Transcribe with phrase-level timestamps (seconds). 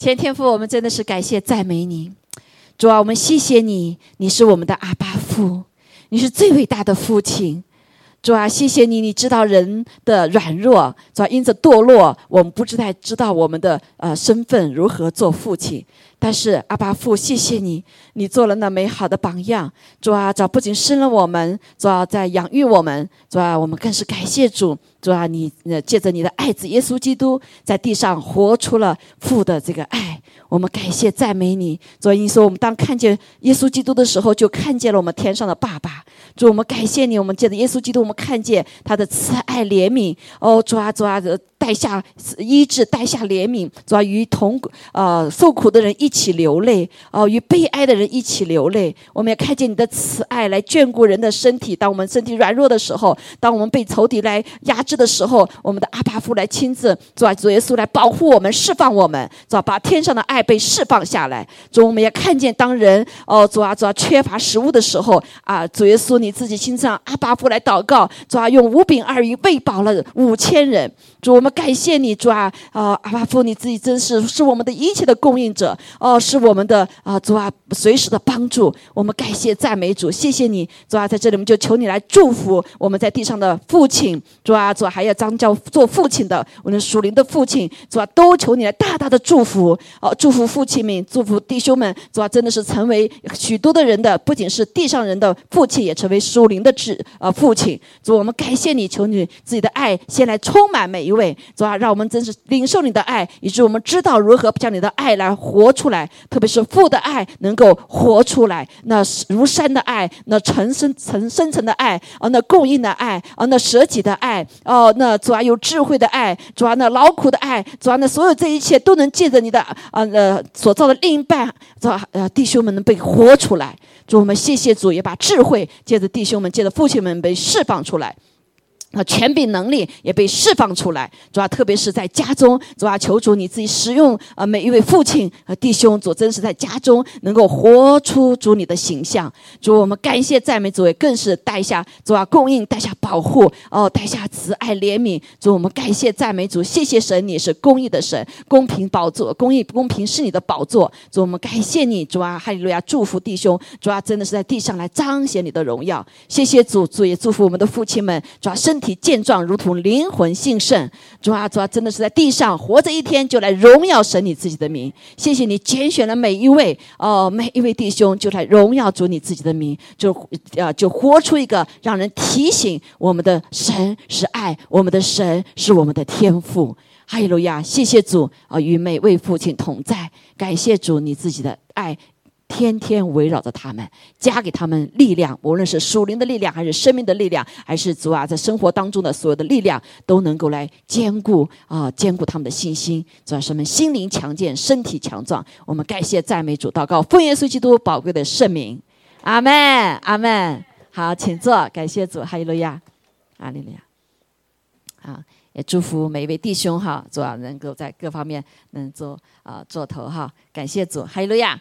[0.00, 2.10] 前天父，我们真的是感谢赞美你，
[2.78, 5.64] 主啊，我们谢谢你，你是我们的阿巴父，
[6.08, 7.62] 你是最伟大的父亲。
[8.22, 15.84] 主啊，谢谢你，你知道人的软弱，主啊，因此堕落，我们不知道知道我们的呃身份如何做父亲。
[16.20, 17.82] 但是阿爸父，谢谢你，
[18.12, 19.72] 你做了那美好的榜样。
[20.02, 24.76] 主啊，主不仅生了我们，主啊，在养育我们，主啊，我们更是感谢主。
[25.00, 30.20] 主啊，你呃借着你的爱子耶稣基督，在地上活出了父的这个爱。
[30.50, 31.80] 我们感谢赞美你。
[31.98, 36.04] 主啊，你说我们当看见耶稣基督的时候，就看见了我们天上的爸爸。
[36.36, 37.18] 主，我们感谢你。
[37.18, 40.14] 我们借着耶稣基督，我们看见他的慈爱怜悯。
[40.38, 41.18] 哦，主啊，主啊，
[41.60, 42.02] 带下
[42.38, 44.58] 医治，带下怜悯，主啊，与同
[44.92, 48.96] 呃受苦的人一起流泪，哦，与悲哀的人一起流泪。
[49.12, 51.76] 我们也看见你的慈爱来眷顾人的身体。
[51.76, 61.46] 当我们身体软弱的时候，当我们被仇敌来压制的时候，我们的阿爸父来亲自，主啊，主耶稣来保护我们，释放我们，主啊，把天上的爱被释放下来。
[61.70, 70.90] 主，我们也看见当人哦，主啊，主啊，缺乏食物的时候啊，主耶稣你自己亲自阿爸父来祷告，主啊，用五饼二鱼喂饱了五千人。
[71.20, 78.72] 主，我们感谢你，主啊，啊，阿巴父，你自己真是是我们的一切的供应者，哦，是我们的啊，主啊，随时的帮助。
[78.94, 97.78] 我们感谢赞美主，谢谢你，主啊，在这里我们就求你来祝福我们在地上的父亲，主啊，主还要当叫做父亲的，我们属灵的父亲，主啊，都求你来大大的祝福，哦，祝福父亲们，祝福弟兄们，主啊，真的是成为许多的人的，不仅是地上人的父亲，也成为属灵的子啊父亲。
[98.02, 101.00] 主，我们感谢你，求你自己的爱先来充满每。
[101.00, 106.08] 一位主啊，让我们真是领受你的爱，以致我们知道如何将你的爱来活出来。
[106.28, 123.76] 特别是父的爱能够活出来，那如山的爱，那层深、层深层的爱啊，那供应的爱啊，那舍己的爱哦，那主啊有智慧的爱，主啊那劳苦的爱，主啊那所有这一切都能借着你的啊呃所造的另一半，主啊呃弟兄们能被活出来。
[124.06, 128.14] 主我们谢谢主，也把智慧借着弟兄们，借着父亲们被释放出来。
[128.92, 139.32] 啊权柄能力也被释放出来，主要特别是在家中，主要求主你自己使用啊每一位父亲和弟兄，主真是在家中能够活出主你的形象。
[139.60, 145.22] 主，我们感谢赞美主，也更是带下主啊供应，带下保护哦，带下慈爱怜悯。
[145.38, 150.90] 主，我们感谢赞美主，谢谢神，你是公义的神，公平宝座，公义公平是你的宝座。
[151.12, 156.04] 主，我们感谢你，主啊，哈利路亚，祝福弟兄，主啊，真的是在地上来彰显你的荣耀。
[156.26, 158.79] 谢谢主，主也祝福我们的父亲们，主啊身。
[158.80, 160.90] 体健壮，如同灵魂兴盛。
[161.20, 164.92] 主啊，主啊，真的是在地上活着一天，就来荣耀神你自己的名。
[165.16, 170.12] 谢谢你拣选了每一位哦，每一位弟兄，就来荣耀主你自己的名，就
[170.56, 176.76] 啊，就活出一个让人提醒我们的神是爱，我们的神是我们的天赋。
[177.06, 177.60] 哈利路亚！
[177.60, 180.08] 谢谢主啊，与每位父亲同在。
[180.36, 181.98] 感谢主你自己的爱。
[182.50, 183.88] 天天围绕着他们，
[184.18, 195.42] 加给他们力量，无论是属灵的力量，还是生命的力量，还是主啊，在生活当中的所有的力量，都能够来兼顾啊，兼顾他们的信心，主要是们心灵强健，身体强壮。
[195.64, 198.82] 我们感谢赞美主，祷告奉耶稣基督宝贵的圣名，
[199.22, 199.52] 阿门，
[199.98, 200.64] 阿门。
[200.90, 202.82] 好，请坐，感谢主，哈利路亚，
[203.38, 203.78] 阿利路亚。
[205.00, 205.22] 好，
[205.52, 211.58] 也祝福每一位弟兄哈，主啊，能够在各方面能做啊做头哈，感谢主，哈利路亚。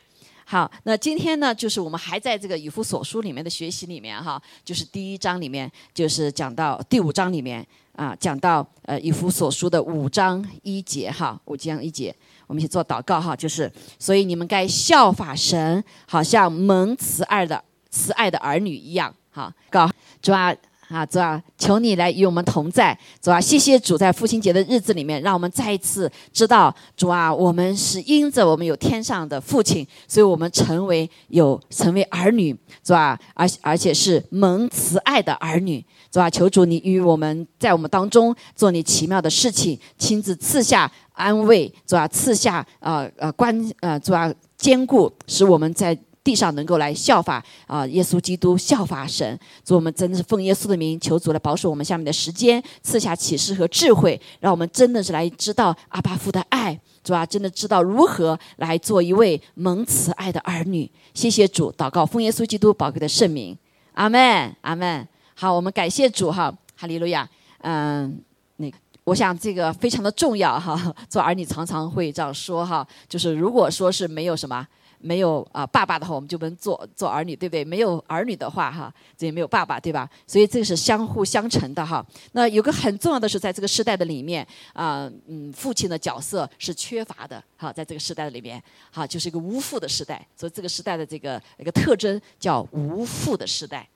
[0.51, 7.63] 好，那今天呢，就是我们还在这个以弗所书里面的学习里面哈，就是第一章里面，就是讲到第五章里面
[7.95, 12.15] 啊，讲到呃以弗所书的五章一节哈，五章一节，
[12.47, 19.87] 我们一起做祷告哈，就是所以你们该效法神，好像蒙慈爱的慈爱的儿女一样哈，告
[20.19, 20.51] 主啊。
[20.89, 45.95] 啊，主啊，求你来与我们同在，主啊，谢谢主，在父亲节的日子里面，让我们再一次知道，主啊，我们是因着我们有天上的父亲，所以我们成为有成为儿女，主啊，而而且是蒙慈爱的儿女，主啊，求主你与我们在我们当中做你奇妙的事情，亲自赐下安慰，主啊，赐下呃呃关呃主啊坚固，使我们在。
[46.29, 60.87] 地上能够来效法啊，耶稣基督效法神，主我们真的是奉耶稣的名求主来保守我们下面的时间，赐下启示和智慧，让我们真的是来知道阿巴父的爱，主啊，真的知道如何来做一位蒙慈爱的儿女。
[61.15, 63.57] 谢谢主，祷告奉耶稣基督宝贵的圣名，
[63.93, 65.07] 阿门，阿门。
[65.33, 67.27] 好，我们感谢主哈，哈利路亚。
[67.61, 68.21] 嗯，
[68.57, 68.71] 那
[69.03, 74.67] 我想这个非常的重要哈，做儿女常常会这样说哈，就是如果说是没有什么。
[74.99, 77.63] 没有啊爸爸的话，我们就不能做做儿女，对不对？
[77.63, 80.09] 没有儿女的话，哈，这也没有爸爸，对吧？
[80.27, 82.05] 所以这是相互相成的哈。
[82.33, 88.61] 那有个很重要的是，在这个时代的里面啊，嗯，父亲的角色是缺乏的，哈，在这个时代里面，
[88.91, 90.25] 哈，就是一个无父的时代。
[90.35, 93.87] 所以这个时代的这个一个特征叫无父的时代。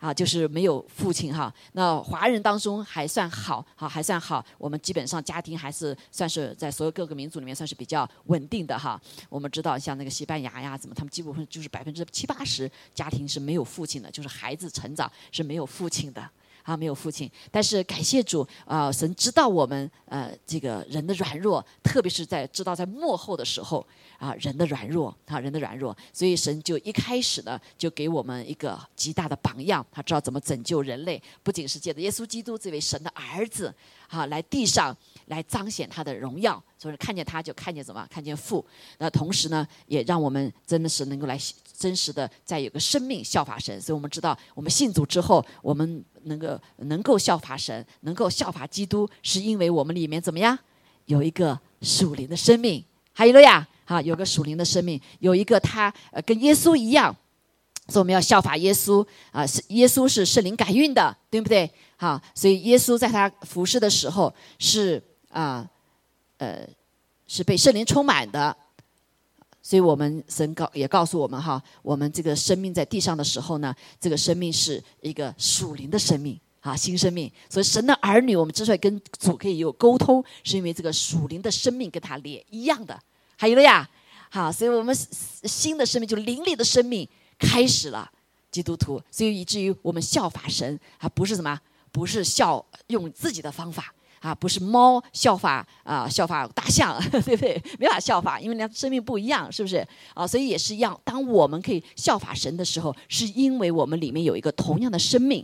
[0.00, 1.54] 啊，就是没有父亲哈。
[1.72, 4.44] 那华人当中还算好，好还算好。
[4.58, 9.00] 我们基本上家庭还是算是在所有各个民族里面算是比较稳定的哈。
[9.28, 16.28] 我们知道像那个西班牙呀，怎么他们基本上就是百分之七八十家庭是没有父亲的，就是孩子成长是没有父亲的。
[16.62, 23.84] 啊，没有父亲，但是感谢主啊，神知道我们呃这个人的软弱，特别是在知道在幕后的时候
[24.20, 33.74] 啊，人的软弱啊，人的软弱，所以神就一开始呢，就给我们一个极大的榜样，他知道怎么拯救人类，不仅是借着耶稣基督这位神的儿子
[34.08, 34.94] 啊，来地上
[35.28, 38.62] 来彰显他的荣耀，所以看见他就看见什么，看见父，
[38.98, 41.40] 那同时呢，也让我们真的是能够来
[41.78, 46.04] 真实的再有个生命效法神，所以我们知道我们信主之后，我们。
[46.24, 50.58] 能够能够效法神，能够效法基督，是因为我们里面怎么样？
[51.06, 52.84] 有一个属灵的生命，
[53.14, 57.12] 还有了呀，啊，有个属灵的生命，有一个他呃跟耶稣一样，
[57.88, 61.68] 所以我们要效法耶稣啊，是耶稣是圣灵感孕的，对不对？
[61.96, 65.68] 好，所以耶稣在他服侍的时候是啊
[66.38, 66.60] 呃
[67.26, 68.56] 是被圣灵充满的。
[69.60, 77.30] 所以我们神告也告诉我们哈，我们这个生命在地上的时候呢，这个生命是一个属灵的生命啊，新生命。
[77.48, 82.96] 所以神的儿女，我们之所以跟主可以有沟通，是因为这个属灵的生命跟他连一样的。
[83.40, 83.88] 还有了呀，
[84.28, 84.94] 好，所以我们
[85.44, 87.08] 新的生命就灵里的生命
[87.38, 88.06] 开始了，
[88.50, 89.00] 基督徒。
[89.10, 91.58] 所以以至于我们效法神啊，不是什么，
[91.90, 93.94] 不是效用自己的方法。
[94.20, 97.62] 啊，不是猫效法啊，效法大象， 对不对？
[97.78, 99.78] 没法效法，因为人家生命不一样，是不是？
[100.12, 101.00] 啊，所以也是一样。
[101.02, 105.42] 当我们可以效法神的时候，是因为我们里面有一个同样的生命。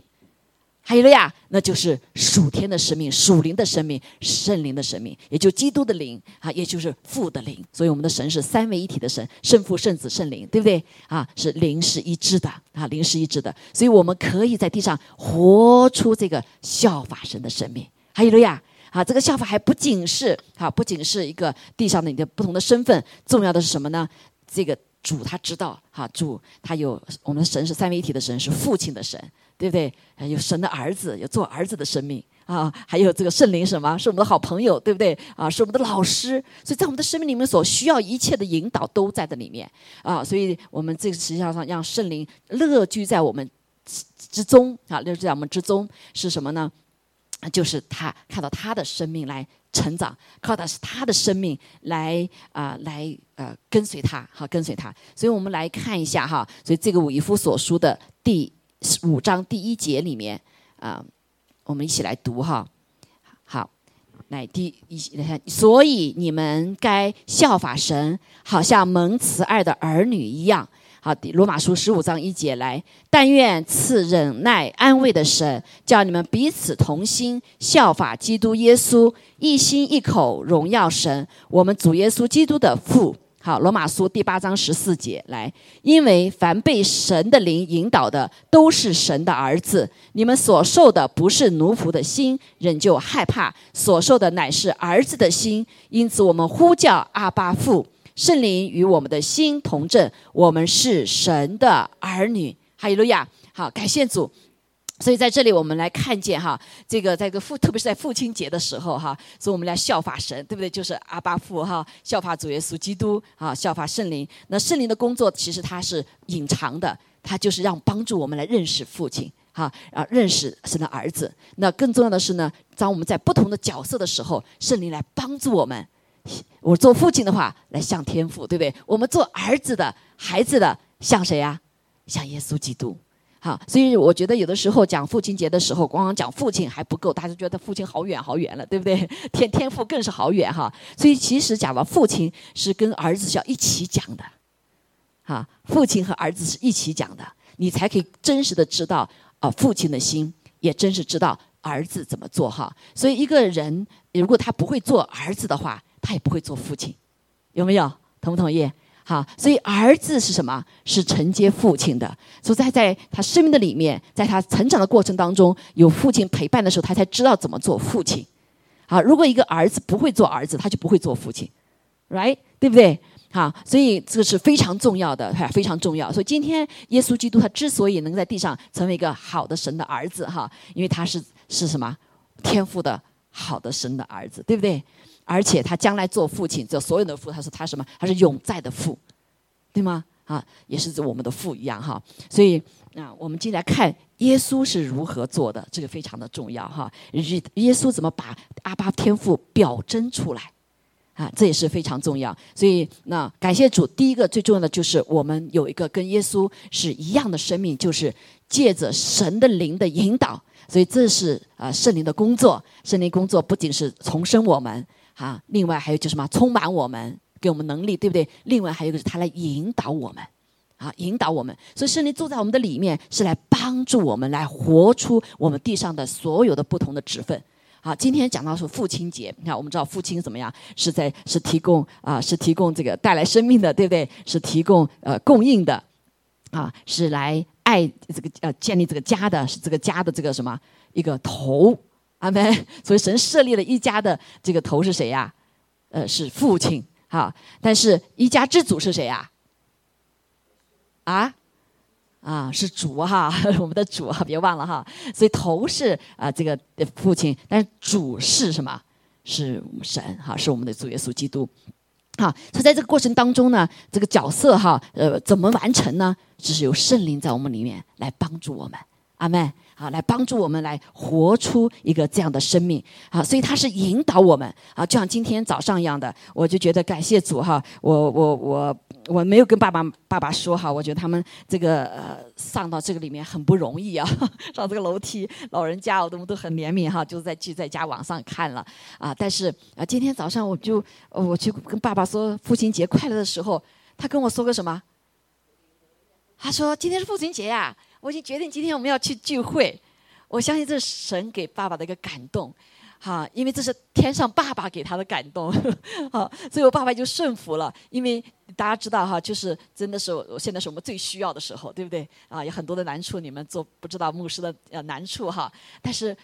[0.89, 7.61] 还有了呀，那就是属天的生命、属灵的生命、圣灵的生命，也就基督的灵啊，也就是父的灵。
[7.73, 10.81] 所以我们的神是三位一体的神，圣父、圣子、圣灵，对不对？
[11.07, 13.53] 啊，是灵是一致的啊，灵是一致的。
[13.73, 17.85] 所以我们可以在地上活出这个效法神的生命。
[18.13, 18.63] 还有了呀。
[18.91, 24.07] 啊，这个效法还不仅是啊，不仅是一个地上的你的不同的身份，重要的是什么呢？
[24.49, 29.21] 这个主他知道，哈，主他有我们的神是三位一体的神，是父亲的神，
[29.57, 29.91] 对不对？
[30.29, 35.17] 有神的儿子，有做儿子的生命啊，还有这个圣灵什么，是我们的好朋友，对不对？
[35.35, 39.69] 啊，是我们的老师，所以在我们的生命里面所需要一切的引导都在这里面
[40.03, 43.49] 啊，所以我们这个实际上上让圣灵乐居在我们
[44.31, 46.71] 之中啊，乐居在我们之中是什么呢？
[47.53, 54.93] 就是他看到他的生命来成长，靠的是他的生命来啊，来呃跟随他，好跟随他。
[55.15, 58.51] 所以我们来看一下哈，所以这个以夫所书的第
[59.03, 60.39] 五章第一节里面
[60.79, 61.03] 啊，
[61.63, 62.67] 我们一起来读哈。
[63.43, 63.69] 好，
[64.29, 64.97] 来第一，
[65.47, 70.67] 所以你们该效法神，好像蒙慈爱的儿女一样。
[70.99, 83.15] 好，罗马书十五章一节来，但愿赐忍耐安慰的神，叫你们彼此同心，效法基督耶稣，一心一口荣耀神，我们主耶稣基督的父。
[83.47, 85.49] 好，罗马书第八章十四节来，
[85.81, 89.89] 因为凡被神的灵引导的，都是神的儿子。
[90.11, 95.65] 你们所受的不是奴仆的心，仍旧害怕；所受的乃是儿子的心。
[95.87, 97.87] 因此，我们呼叫阿巴父。
[98.17, 102.53] 圣灵与我们的心同证，我们是神的儿女。
[102.75, 103.25] 哈利路亚！
[103.53, 104.29] 好，感谢主。
[104.99, 110.67] 所以在这里，我们来看见哈，这个在个父，特别是在父亲节的时候哈，所以我们来效法神，对不对？
[110.67, 114.27] 就是阿巴父哈，效法主耶稣基督啊，效法圣灵。
[114.47, 121.31] 那圣灵的工作其实它是隐藏的，它就是让帮助我们来认识父亲哈，啊，认识神的儿子。
[121.57, 125.87] 那更重要的是呢，当我们在不同的角色的时候，圣灵来帮助我们。
[126.59, 128.73] 我做父亲的话，来向天父，对不对？
[128.85, 131.61] 我们做儿子的孩子的，像谁呀？
[132.07, 132.97] 像耶稣基督。
[133.47, 139.09] 好，所以我觉得有的时候讲父亲节的时候，光讲父亲还不够，大家觉得父亲好远好远了，对不对？
[139.31, 140.69] 天天父更是好远哈。
[140.97, 144.23] 所以其实讲到父亲，是跟儿子是要一起讲的。
[145.23, 147.25] 哈，父亲和儿子是一起讲的，
[147.55, 152.75] 你才可以真实的知道啊父亲的心，也真实知道儿子怎么做哈。
[152.93, 156.93] 所以一个人如果他不会做儿子的话，他也不会做父亲，
[157.53, 157.89] 有没有？
[158.19, 158.69] 同不同意？
[159.09, 160.61] 好，所以儿子是什么？
[160.83, 162.05] 是承接父亲的。
[162.43, 168.25] 所以在在他生命的里面，在他成长的过程当中，有父亲陪伴的时候，他才知道怎么做父亲。
[168.85, 171.49] 好，如果一个儿子不会做儿子，他就不会做父亲
[172.09, 172.37] ，right？
[172.59, 172.99] 对不对？
[173.31, 176.11] 好，所以这个是非常重要的，哈，非常重要。
[176.11, 181.95] 所以今天耶稣基督他之所以能在地上成为一个好的神的儿子，哈，因为他是是什么
[182.43, 184.83] 天赋的好的神的儿子，对不对？
[185.27, 187.85] 而且他将来做父亲，这所有的父，他是他什么？
[187.99, 188.97] 他是永在的父，
[189.73, 190.03] 对吗？
[190.23, 192.01] 啊，也是我们的父一样哈。
[192.29, 192.61] 所以
[192.95, 196.89] 啊，我们进来看耶稣是如何做的，这个非常的重要哈。
[197.11, 200.41] 耶耶稣怎么把阿巴天父表征出来？
[201.13, 202.35] 啊，这也是非常重要。
[202.53, 208.13] 所以，那感谢主，第一个最重要的就是我们有一个跟耶稣是一样的生命，就是
[208.47, 210.41] 借着神的灵的引导。
[210.69, 212.63] 所以，这是啊圣灵的工作。
[212.83, 214.85] 圣灵工作不仅是重生我们，
[215.17, 218.27] 啊，另外还有就是什么，充满我们，给我们能力，对不对？
[218.43, 220.23] 另外还有一个是他来引导我们，
[220.77, 221.55] 啊，引导我们。
[221.75, 227.41] 所以，圣灵住在我们的里面，是来帮助我们来活出我们地上的所有的不同的职分。
[227.81, 234.07] 好，今天讲到是父亲节，你看我们知道父亲怎么样，是在是提供啊，是提供这个带来生命的，对不对？
[234.25, 235.81] 是提供呃供应的，
[236.51, 240.59] 啊，是来爱这个呃建立这个家的，是这个家的这个什么
[240.93, 241.77] 一个头，
[242.19, 242.65] 阿门。
[242.83, 245.33] 所以神设立了一家的这个头是谁呀？
[245.89, 246.83] 呃，是父亲。
[247.07, 249.29] 好，但是一家之主是谁呀？
[251.05, 251.33] 啊？
[252.21, 254.85] 啊，是主哈， 我们的主哈，别忘了哈。
[255.15, 256.59] 所以头是啊，这个
[256.95, 258.81] 父亲，但是主是什么？
[259.23, 261.47] 是神哈，是我们的主耶稣基督。
[262.17, 266.15] 好，所以在这个过程当中呢，这个角色哈，呃，怎么完成呢？
[266.37, 268.77] 只是有圣灵在我们里面来帮助我们，
[269.17, 269.53] 阿门。
[269.77, 272.83] 好，来帮助我们来活出一个这样的生命。
[273.11, 278.77] 好，所以他是引导我们啊，就像今天早上一样的，我就觉得感谢主哈，我我我。
[279.09, 284.05] 我没有跟爸爸爸爸说哈，我觉得他们这个呃上到这个里面很不容易啊，
[284.53, 288.65] 上这个楼梯，老人家我都都很怜悯哈，就在去在家网上看了
[288.97, 289.15] 啊。
[289.17, 293.63] 但是啊，今天早上我就我去跟爸爸说父亲节快乐的时候，
[293.95, 294.83] 他跟我说个什么？
[296.37, 299.79] 他说今天是父亲节呀，我已经决定今天我们要去聚会。
[300.27, 302.53] 我相信这是神给爸爸的一个感动。
[302.99, 305.53] 哈，因为这是天上爸爸给他的感动，
[306.11, 307.71] 好，所以我爸爸就顺服了。
[307.91, 308.19] 因为
[308.55, 312.09] 大家知道哈，就是真的是我现在是我们最需要的时候，对不对？
[312.27, 315.51] 啊，有很多的难处，你们做不知道牧师的呃难处哈。
[315.79, 316.17] 但是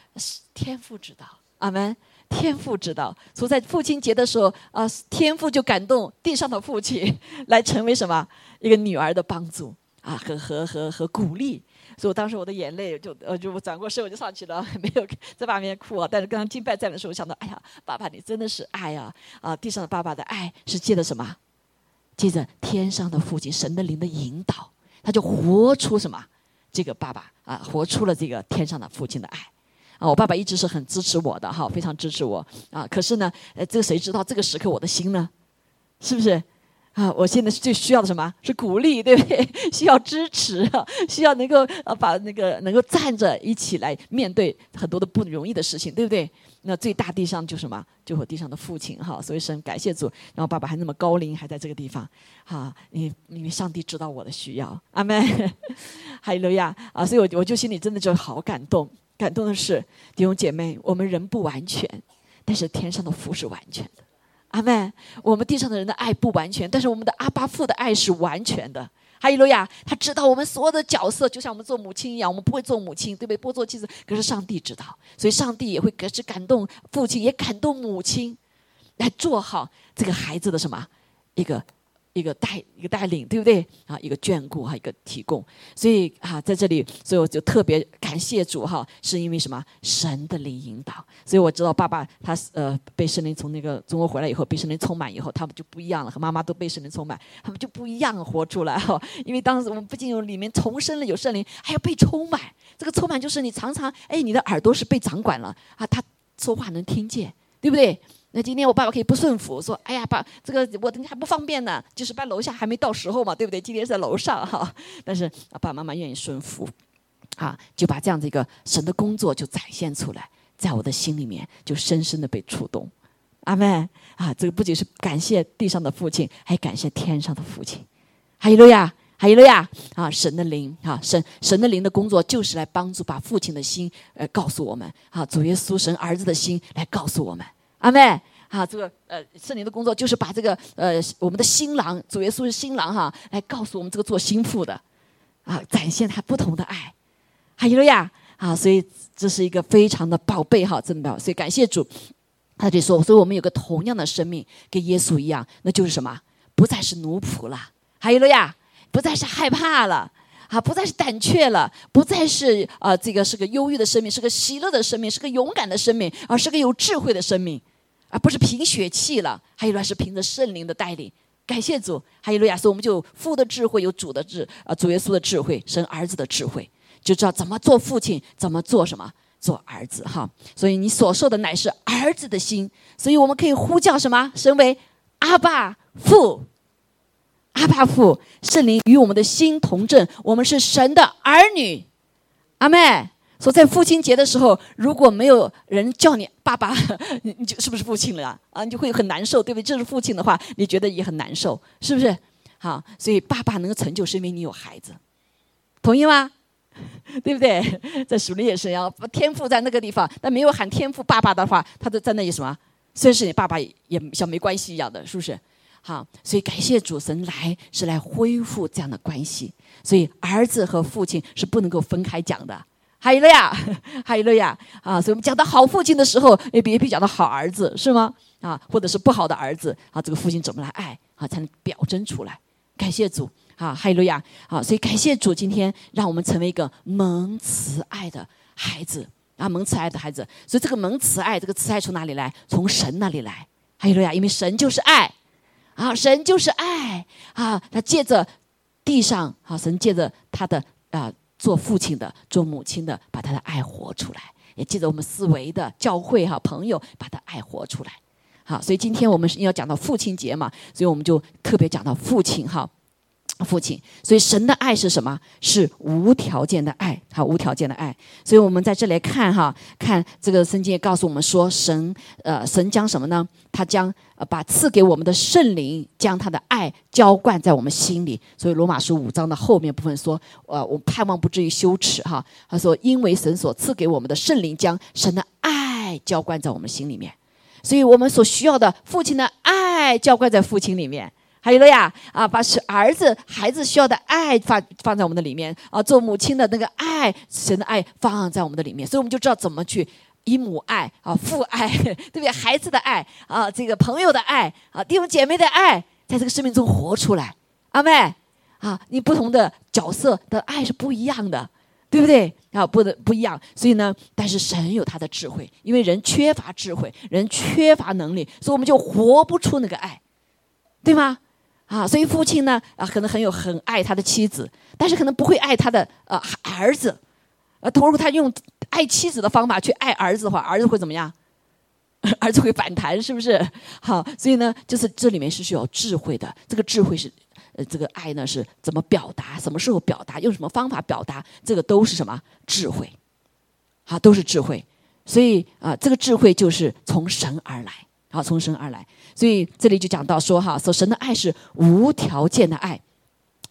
[0.55, 1.27] 天父知道，
[1.59, 1.95] 阿门。
[2.29, 7.15] 天父知道，所以在父亲节的时候啊，天父就感动地上的父亲，
[7.45, 8.27] 来成为什么
[8.59, 11.59] 一个女儿的帮助啊和和和和鼓励。
[11.97, 16.07] 所以我当时我的眼泪就呃就我转过身我就上去了， 没有在旁边哭啊。
[16.09, 19.55] 但是刚刚敬拜站的时候，想到哎呀，爸爸你真的是爱啊啊！
[19.55, 21.35] 地上的爸爸的爱是借的什么？
[22.17, 26.25] 借着天上的父亲神的灵的引导，他就活出什么？
[26.71, 29.39] 这个爸爸啊，活出了这个天上的父亲的爱
[29.99, 30.09] 啊！
[30.09, 32.87] 我爸爸一直是很支持我的哈，非常支持我啊。
[32.87, 35.29] 可是呢，呃，这个谁知道这个时刻我的心呢？
[35.99, 36.41] 是不是？
[36.93, 38.33] 啊，我现在是最需要的什么？
[38.41, 39.47] 是鼓励，对不对？
[39.73, 40.69] 需要支持，
[41.09, 46.29] 需要能够呃把那个能够站着一起来面对很多的不容易的事情，对不对？
[46.65, 47.83] 那最大地上就什么？
[48.05, 52.07] 就我地上的父亲哈，所以神感谢主，然后爸爸还那么高龄，还在这个地方，
[52.45, 55.21] 哈，因因为上帝知道我的需要，阿门，
[56.21, 57.03] 哈利路亚啊！
[57.05, 59.83] 所以我我就心里真的就好感动，感动的是
[60.15, 61.89] 弟兄姐妹，我们人不完全，
[62.45, 64.02] 但是天上的父是完全的。
[64.53, 64.91] 阿妹，
[65.23, 68.87] 我们地上的人的爱不完全，但是我们的阿巴父的爱是完全的。
[69.19, 73.37] 哈利路亚，他知道我们所有的角色，就像我们做母亲一样，我们不会做母亲，对不对？
[73.37, 74.85] 不做妻子，可是上帝知道，
[75.17, 78.37] 所以上帝也会可是感动父亲，也感动母亲，
[78.97, 80.87] 来做好这个孩子的什么
[81.35, 81.63] 一个。
[82.13, 83.97] 一个带一个带领，对不对啊？
[83.99, 85.43] 一个眷顾哈，一个提供，
[85.75, 89.63] 所以啊，在这里，所以我就特别感谢主哈，是因为什么？
[89.81, 90.93] 神的灵引导，
[91.25, 99.01] 所以我知道爸爸他呃被圣灵从那个中国回来以后，被圣灵充满以后，他们就不一样了，和妈妈都被圣灵充满，他们就不一样活出来哈。
[99.25, 102.39] 因为当时我们不仅有里面重生了有圣灵，还要被充满。
[102.77, 106.03] 这个充满就是你常常哎，你的耳朵是被掌管了啊，他
[106.39, 107.99] 说话能听见，对不对？
[108.35, 113.61] 那今天我爸爸可以不顺服，说：“哎呀，爸，这个我等还不方便呢，就是搬楼下还没到时候嘛，对不对？
[113.61, 114.73] 今天在楼上哈。
[115.05, 116.67] 但是爸爸妈妈愿意顺服，
[117.37, 122.89] 啊，就把这样的一个神的工作就展现出来，在我的心里面就深深的被触动。
[123.41, 124.33] 阿门啊！
[124.33, 127.85] 这个不仅是感谢地上的父亲，还感谢天上的父亲。
[128.39, 130.09] 哈利路亚，哈利路亚啊！
[130.09, 137.45] 神的灵啊，神神的灵的工作就是来帮助把父亲的心呃告诉我们啊，主耶稣神儿子的心来告诉我们。
[137.83, 137.99] 阿妹，
[138.47, 144.79] 啊，这个呃，圣灵的工作就是把这个呃，我们的新郎主耶稣是新郎哈，来告诉我们这个做心腹的，
[145.43, 146.93] 啊，展现他不同的爱，
[147.57, 148.09] 哈利路亚。
[148.37, 148.83] 啊，所以
[149.15, 151.87] 这是一个非常的宝贝哈，真的，所以感谢主，
[152.57, 156.19] 他就说，所以我们有个同样的生命，跟耶稣一样，那就是什么？
[156.55, 157.57] 不再是奴仆了，
[157.99, 158.53] 还有了呀，
[158.91, 160.11] 不再是害怕了。
[160.49, 167.61] 啊，不再是胆怯了，不再是啊，这个是个忧郁的生命，是个喜乐的生命，是个勇敢的生命，而是个有智慧的生命，
[168.13, 169.41] 而不是凭血气了。
[169.55, 171.11] 还有呢，是凭着圣灵的带领。
[171.47, 176.69] 感谢主，还有路亚，所以我们就父的智慧，有主的智啊，主耶稣的智慧，生儿子的智慧，
[177.01, 180.29] 就知道怎么做父亲，怎么做什么做儿子哈。
[180.55, 184.31] 所以你所受的乃是儿子的心，所以我们可以呼叫什么？
[184.35, 184.77] 身为
[185.19, 186.43] 阿爸父。
[187.53, 191.85] 阿爸父圣灵与我们的心同证，我们是神的儿女，
[192.59, 193.09] 阿妹。
[193.39, 196.73] 说在父亲节的时候，如果没有人叫你爸爸，
[197.23, 198.63] 你你就是不是父亲了啊？
[198.63, 199.63] 你就会很难受，对不对？
[199.63, 202.15] 这是父亲的话，你觉得也很难受，是不是？
[202.57, 204.93] 好，所以爸爸能够成就，是因为你有孩子，
[205.81, 206.31] 同意吗？
[207.23, 208.05] 对不对？
[208.07, 212.57] 在属灵也是要天赋在那个地方，但没有喊天赋爸爸的话，他都在那里什么？
[212.95, 215.37] 虽然是你爸爸，也像没关系一样的，是不是？
[215.81, 222.65] 好，所以感谢主神来是来恢复这样的关系，所以儿子和父亲是不能够分开讲的。
[223.03, 223.53] 还有了呀，
[224.05, 228.13] 还有了呀，啊，所以我们讲到好父亲的时候，也别别讲到好儿子，是吗？
[228.39, 232.39] 啊，或者是不好的儿子，啊，这个父亲怎么来爱啊，才能表征出来？
[232.77, 239.05] 感谢主，啊，哈利路亚，啊，所以感谢主今天让我们成为一个蒙慈爱的孩子，
[239.35, 240.25] 啊，蒙慈爱的孩子。
[240.47, 242.33] 所以这个蒙慈爱，这个慈爱从哪里来？
[242.47, 243.45] 从神那里来。
[243.77, 245.13] 哈利路亚，因为神就是爱。
[245.75, 247.61] 啊，神就是爱啊！
[247.69, 248.25] 他借着
[248.85, 251.11] 地上，啊，神借着他的啊，
[251.43, 254.21] 做父亲的、做母亲的，把他的爱活出来；
[254.55, 257.91] 也记得我们思维的教会哈朋友，把他爱活出来。
[258.45, 262.69] 好，所以今天我们是要讲到父亲节嘛，所以我们就特别讲到父亲哈。
[263.39, 265.19] 父亲，所以神的爱是什么？
[265.41, 267.93] 是无条件的爱，好，无条件的爱。
[268.23, 273.27] 所以我们在这里看哈，看这个圣经也告诉我们说，神呃，神将什么呢？
[273.51, 278.19] 他将呃把赐给我们的圣灵，将他的爱浇灌在我们心里。
[278.37, 282.23] 所以罗马书五章的后面部分说，呃，我盼望不至于羞耻哈。
[282.47, 287.11] 他说，因为神所赐给我们的圣灵，将神的爱浇灌在我们心里面。
[287.61, 291.11] 所以我们所需要的父亲的爱浇灌在父亲里面。
[291.45, 299.85] 还有了呀，啊，把是儿子、孩子需要的爱放放在我们的里面啊，做母亲的那个爱，神的爱放在我们的里面，所以我们就知道怎么去
[300.23, 302.31] 以母爱啊、父爱， 对不对？
[302.31, 307.35] 孩子的爱啊，这个朋友的爱啊，弟兄姐妹的爱，在这个生命中活出来，
[307.71, 307.91] 阿妹
[308.59, 311.49] 啊，你不同的角色的爱是不一样的，
[311.89, 312.33] 对不对？
[312.53, 319.99] 啊，不能不一样，所以呢，但是神有他的智慧，因为人缺乏智慧，人缺乏能力，所以我们就活不出那个爱，
[320.85, 321.17] 对吗？
[321.73, 326.95] 啊，所以父亲呢，啊，可能很有很爱他的妻子，但是可能不会爱他的呃儿子，
[327.61, 328.31] 呃，投入他用
[328.69, 331.11] 爱妻子的方法去爱儿子的话，儿子会怎么样？
[332.21, 333.43] 儿子会反弹，是不是？
[333.81, 336.31] 好，所以呢，就是这里面是需要智慧的。
[336.47, 337.11] 这个智慧是，
[337.53, 339.39] 呃，这个爱呢是怎么表达？
[339.39, 340.19] 什么时候表达？
[340.19, 341.25] 用什么方法表达？
[341.43, 342.87] 这个都是什么智慧？
[343.83, 344.63] 好，都是智慧。
[345.07, 347.71] 所以啊，这个智慧就是从神而来。
[348.11, 352.79] 好，从神而来，所以这里就讲到说哈，说神的爱是无条件的爱。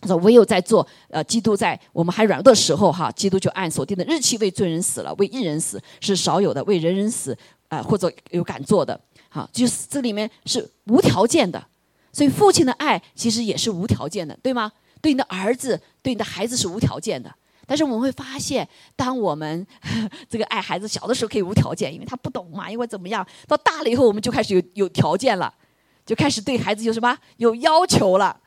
[0.07, 9.01] 说唯有在做呃，基督在我们还软弱的时候哈，基督就按所定的日期为罪人死了，为一人死是少有的，为人人死啊，或者有敢做的。
[9.29, 11.65] 好，就是这里面是无条件的，
[12.13, 14.73] 所以父亲的爱其实也是无条件的，对吗？
[15.01, 17.33] 对你的儿子，对你的孩子是无条件的。
[17.67, 19.67] 但是我们会发现，当我们
[20.29, 23.27] 这个爱孩子小的时候可以无条件，因为他不懂嘛，因为怎么样？
[23.47, 25.53] 到大了以后，我们就开始有有条件了，
[26.05, 28.39] 就开始对孩子有什么有要求了，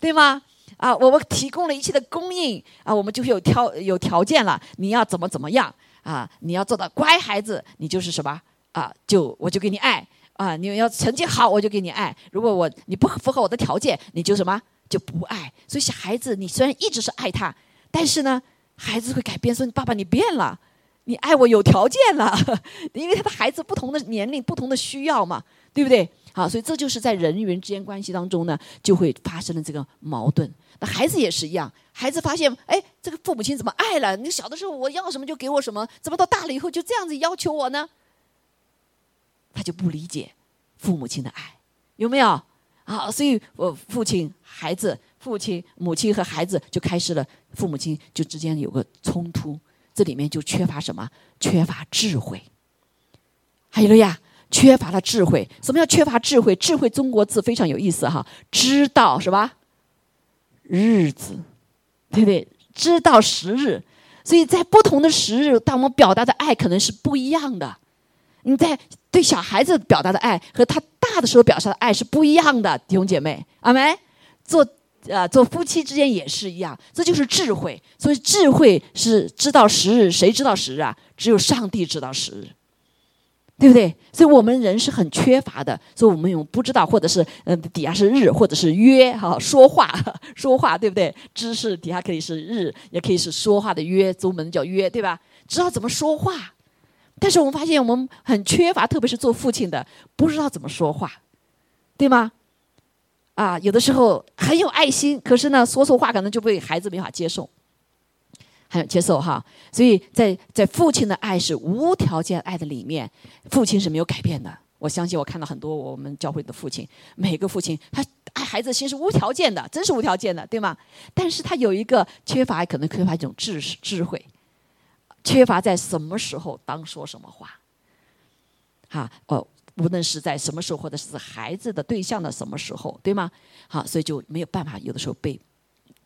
[0.00, 0.42] 对吗？
[0.78, 4.60] 啊，我们提供了一切的供应啊，我们就会有条有条件了。
[4.78, 5.72] 你要怎么怎么样
[6.02, 6.28] 啊？
[6.40, 8.40] 你要做到乖孩子，你就是什么
[8.72, 8.92] 啊？
[9.06, 10.56] 就我就给你爱啊！
[10.56, 12.14] 你要成绩好，我就给你爱。
[12.32, 15.52] 如果我你不符合我的条件，你就什么就不爱。
[15.68, 17.54] 所以小孩子，你虽然一直是爱他，
[17.92, 18.42] 但是呢？
[18.76, 20.58] 孩子会改变，说：“爸爸，你变了，
[21.04, 22.36] 你爱我有条件了，
[22.92, 26.08] 因为他的孩子不同的年龄、不同的需要嘛，对不对？
[26.32, 30.52] 好，所以这就是在人与人之间关系当中呢，就会发生了这个矛盾。
[30.80, 34.16] 那孩子也是一样，孩子发现，哎，这个父母亲怎么爱了？
[34.16, 37.88] 你小的时候我要什么就给我什么，怎么到大了以后就这样子要求我呢？
[39.54, 40.32] 他就不理解
[40.78, 41.58] 父母亲的爱，
[41.96, 42.42] 有没有？
[42.84, 49.58] 啊，所以我父亲、孩子。”父亲、母亲和孩子就开始了，父母亲就之间有个冲突，
[49.94, 51.08] 这里面就缺乏什么？
[51.40, 52.42] 缺乏智慧。
[53.70, 54.18] 还有了呀，
[54.50, 55.48] 缺乏了智慧。
[55.62, 56.54] 什么叫缺乏智慧？
[56.56, 59.54] 智慧中国字非常有意思哈，知道是吧？
[60.62, 61.38] 日子，
[62.10, 62.46] 对不对？
[62.74, 63.82] 知道时日，
[64.24, 67.76] 所以在不同的时日，当我们表达的爱可能是不一样的。
[68.42, 68.78] 你在
[69.10, 70.80] 对小孩子表达的爱和他。
[71.14, 73.96] 大的时候表达的爱是不一样的，弟兄姐妹，阿门。
[74.42, 74.66] 做
[75.08, 77.80] 呃做夫妻之间也是一样，这就是智慧。
[77.98, 80.96] 所以智慧是知道时日，谁知道时日啊？
[81.16, 82.48] 只有上帝知道时日。
[83.56, 83.94] 对不对？
[84.12, 89.88] 所以我们人是很缺乏的，所以我们用不知道，或者是嗯底下是日，或者是约哈说话
[90.34, 91.14] 说话，对不对？
[91.32, 95.20] 知识底下可以是日，也可以是说话的约，中文叫约，对吧？
[95.46, 96.54] 知道怎么说话，
[97.20, 99.86] 但是我们发现我们很缺乏，特别是做父亲的，
[100.16, 101.12] 不知道怎么说话，
[101.96, 102.32] 对吗？
[103.34, 107.48] 啊，有的时候很有爱心，可是呢，说错话可能就被孩子没法接受。
[108.66, 113.08] 还有接受哈，所以在在父亲的爱是无条件爱的里面，
[113.50, 114.52] 父亲是没有改变的。
[114.78, 120.76] 我相信我看到很多我们教会的父亲，每个父亲他爱孩子的心是无条件的，真是无条件的，对吗？
[121.14, 124.26] 但是他有一个缺乏，可能缺乏一种智智慧，
[125.22, 127.60] 缺乏在什么时候当说什么话。
[128.88, 133.30] 哈哦，无论是在什么时候，或者是孩子的对象的什么时候，对吗？
[133.68, 135.40] 好，所以就没有办法，有的时候被